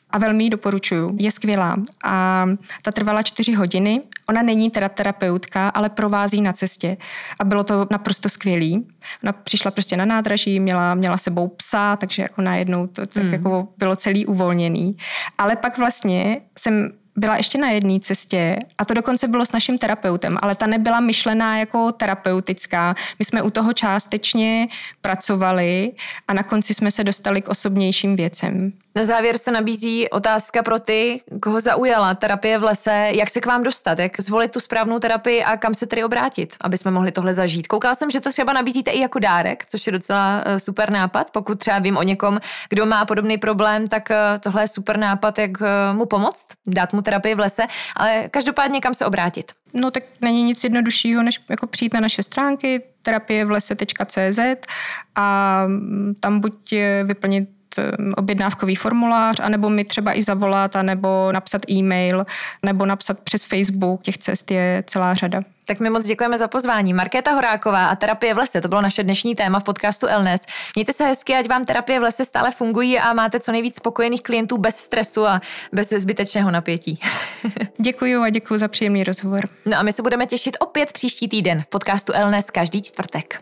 a 0.10 0.18
velmi 0.18 0.44
ji 0.44 0.50
doporučuju. 0.50 1.16
Je 1.20 1.32
skvělá. 1.32 1.76
A 2.04 2.46
ta 2.84 2.92
trvala 2.92 3.24
čtyři 3.24 3.54
hodiny. 3.54 4.02
Ona 4.30 4.42
není 4.42 4.70
teda 4.70 4.90
terapeutka, 4.90 5.70
ale 5.70 5.90
provází 5.90 6.42
na 6.42 6.54
cestě. 6.54 6.98
A 7.40 7.44
bylo 7.44 7.64
to 7.64 7.88
naprosto 7.92 8.30
skvělý. 8.30 8.88
Ona 9.24 9.32
přišla 9.32 9.72
prostě 9.72 9.98
na 9.98 10.06
nádraží, 10.06 10.60
měla, 10.60 10.96
měla 10.96 11.18
sebou 11.18 11.48
psa, 11.48 11.96
takže 11.96 12.22
jako 12.22 12.42
najednou 12.42 12.88
to 12.88 13.06
tak 13.06 13.24
hmm. 13.24 13.34
jako 13.34 13.68
bylo 13.78 13.96
celý 13.96 14.26
uvolněný. 14.26 14.98
Ale 15.38 15.56
pak 15.56 15.78
vlastně 15.78 16.42
jsem 16.58 16.92
byla 17.18 17.38
ještě 17.38 17.58
na 17.58 17.70
jedné 17.70 18.00
cestě 18.00 18.60
a 18.78 18.86
to 18.86 18.94
dokonce 18.94 19.28
bylo 19.28 19.46
s 19.46 19.52
naším 19.52 19.78
terapeutem, 19.78 20.38
ale 20.42 20.56
ta 20.56 20.68
nebyla 20.68 21.00
myšlená 21.00 21.58
jako 21.58 21.92
terapeutická. 21.92 22.94
My 23.20 23.26
jsme 23.26 23.42
u 23.42 23.50
toho 23.50 23.74
částečně 23.74 24.68
pracovali 25.02 25.92
a 26.28 26.34
na 26.34 26.44
konci 26.44 26.74
jsme 26.74 26.92
se 26.92 27.04
dostali 27.04 27.42
k 27.42 27.50
osobnějším 27.50 28.16
věcem. 28.16 28.74
Na 28.98 29.04
závěr 29.04 29.38
se 29.38 29.52
nabízí 29.52 30.10
otázka 30.10 30.64
pro 30.64 30.80
ty, 30.80 31.22
koho 31.42 31.60
zaujala 31.60 32.16
terapie 32.16 32.58
v 32.58 32.64
lese, 32.64 33.10
jak 33.12 33.30
se 33.30 33.42
k 33.42 33.46
vám 33.46 33.64
dostat, 33.64 34.00
jak 34.00 34.22
zvolit 34.22 34.52
tu 34.52 34.60
správnou 34.60 35.00
terapii 35.00 35.44
a 35.44 35.58
kam 35.58 35.74
se 35.74 35.88
tedy 35.88 36.04
obrátit, 36.04 36.56
aby 36.62 36.78
jsme 36.78 36.92
mohli 36.92 37.12
tohle 37.12 37.34
zažít. 37.34 37.68
Koukala 37.68 37.96
jsem, 37.96 38.12
že 38.12 38.22
to 38.22 38.32
třeba 38.32 38.54
nabízíte 38.54 38.92
i 38.92 39.00
jako 39.00 39.20
dárek, 39.20 39.66
což 39.66 39.88
je 39.88 39.92
docela 39.92 40.44
eh, 40.46 40.60
super 40.60 40.92
nápad. 40.92 41.32
Pokud 41.32 41.60
třeba 41.60 41.80
vím 41.80 41.98
o 41.98 42.04
někom, 42.04 42.40
kdo 42.70 42.86
má 42.86 43.06
podobný 43.06 43.38
problém, 43.38 43.88
tak 43.88 44.12
eh, 44.12 44.18
tohle 44.40 44.64
je 44.64 44.68
super 44.68 44.98
nápad, 44.98 45.40
jak 45.40 45.52
eh, 45.62 45.94
mu 45.94 46.06
pomoct, 46.06 46.48
dát 46.68 46.94
mu 46.94 47.02
terapii 47.02 47.36
v 47.36 47.40
lese, 47.40 47.64
ale 47.96 48.30
každopádně 48.30 48.82
kam 48.82 48.94
se 48.94 49.06
obrátit? 49.06 49.52
No 49.74 49.92
tak 49.92 50.04
není 50.22 50.44
nic 50.44 50.64
jednoduššího, 50.64 51.24
než 51.24 51.42
jako 51.50 51.68
přijít 51.68 51.94
na 51.94 52.00
naše 52.00 52.24
stránky 52.24 52.84
terapievlese.cz 53.02 54.40
a 55.16 55.66
tam 56.20 56.40
buď 56.40 56.74
vyplnit 57.04 57.57
objednávkový 58.18 58.76
formulář, 58.76 59.40
anebo 59.40 59.70
mi 59.70 59.84
třeba 59.84 60.18
i 60.18 60.24
zavolat, 60.24 60.76
anebo 60.76 61.32
napsat 61.32 61.62
e-mail, 61.72 62.26
nebo 62.64 62.86
napsat 62.86 63.20
přes 63.20 63.44
Facebook. 63.44 64.02
Těch 64.02 64.18
cest 64.18 64.52
je 64.52 64.84
celá 64.88 65.14
řada. 65.14 65.42
Tak 65.66 65.80
my 65.80 65.90
moc 65.90 66.06
děkujeme 66.06 66.38
za 66.38 66.48
pozvání. 66.48 66.94
Markéta 66.94 67.32
Horáková 67.32 67.88
a 67.88 67.96
terapie 67.96 68.34
v 68.34 68.38
lese, 68.38 68.62
to 68.62 68.68
bylo 68.68 68.82
naše 68.82 69.04
dnešní 69.04 69.36
téma 69.36 69.60
v 69.60 69.64
podcastu 69.64 70.08
Elnes. 70.08 70.46
Mějte 70.76 70.94
se 70.94 71.06
hezky, 71.06 71.36
ať 71.36 71.50
vám 71.50 71.66
terapie 71.66 72.00
v 72.00 72.04
lese 72.04 72.26
stále 72.26 72.52
fungují 72.52 73.00
a 73.00 73.14
máte 73.14 73.40
co 73.40 73.52
nejvíc 73.52 73.76
spokojených 73.76 74.24
klientů 74.24 74.58
bez 74.58 74.76
stresu 74.76 75.26
a 75.26 75.42
bez 75.74 75.90
zbytečného 75.90 76.52
napětí. 76.52 77.00
děkuji 77.82 78.16
a 78.16 78.30
děkuji 78.30 78.58
za 78.58 78.68
příjemný 78.68 79.04
rozhovor. 79.04 79.42
No 79.66 79.78
a 79.78 79.84
my 79.84 79.94
se 79.94 80.02
budeme 80.02 80.26
těšit 80.26 80.58
opět 80.60 80.94
příští 80.94 81.28
týden 81.28 81.62
v 81.62 81.70
podcastu 81.70 82.14
Elnes 82.14 82.50
každý 82.50 82.82
čtvrtek. 82.82 83.42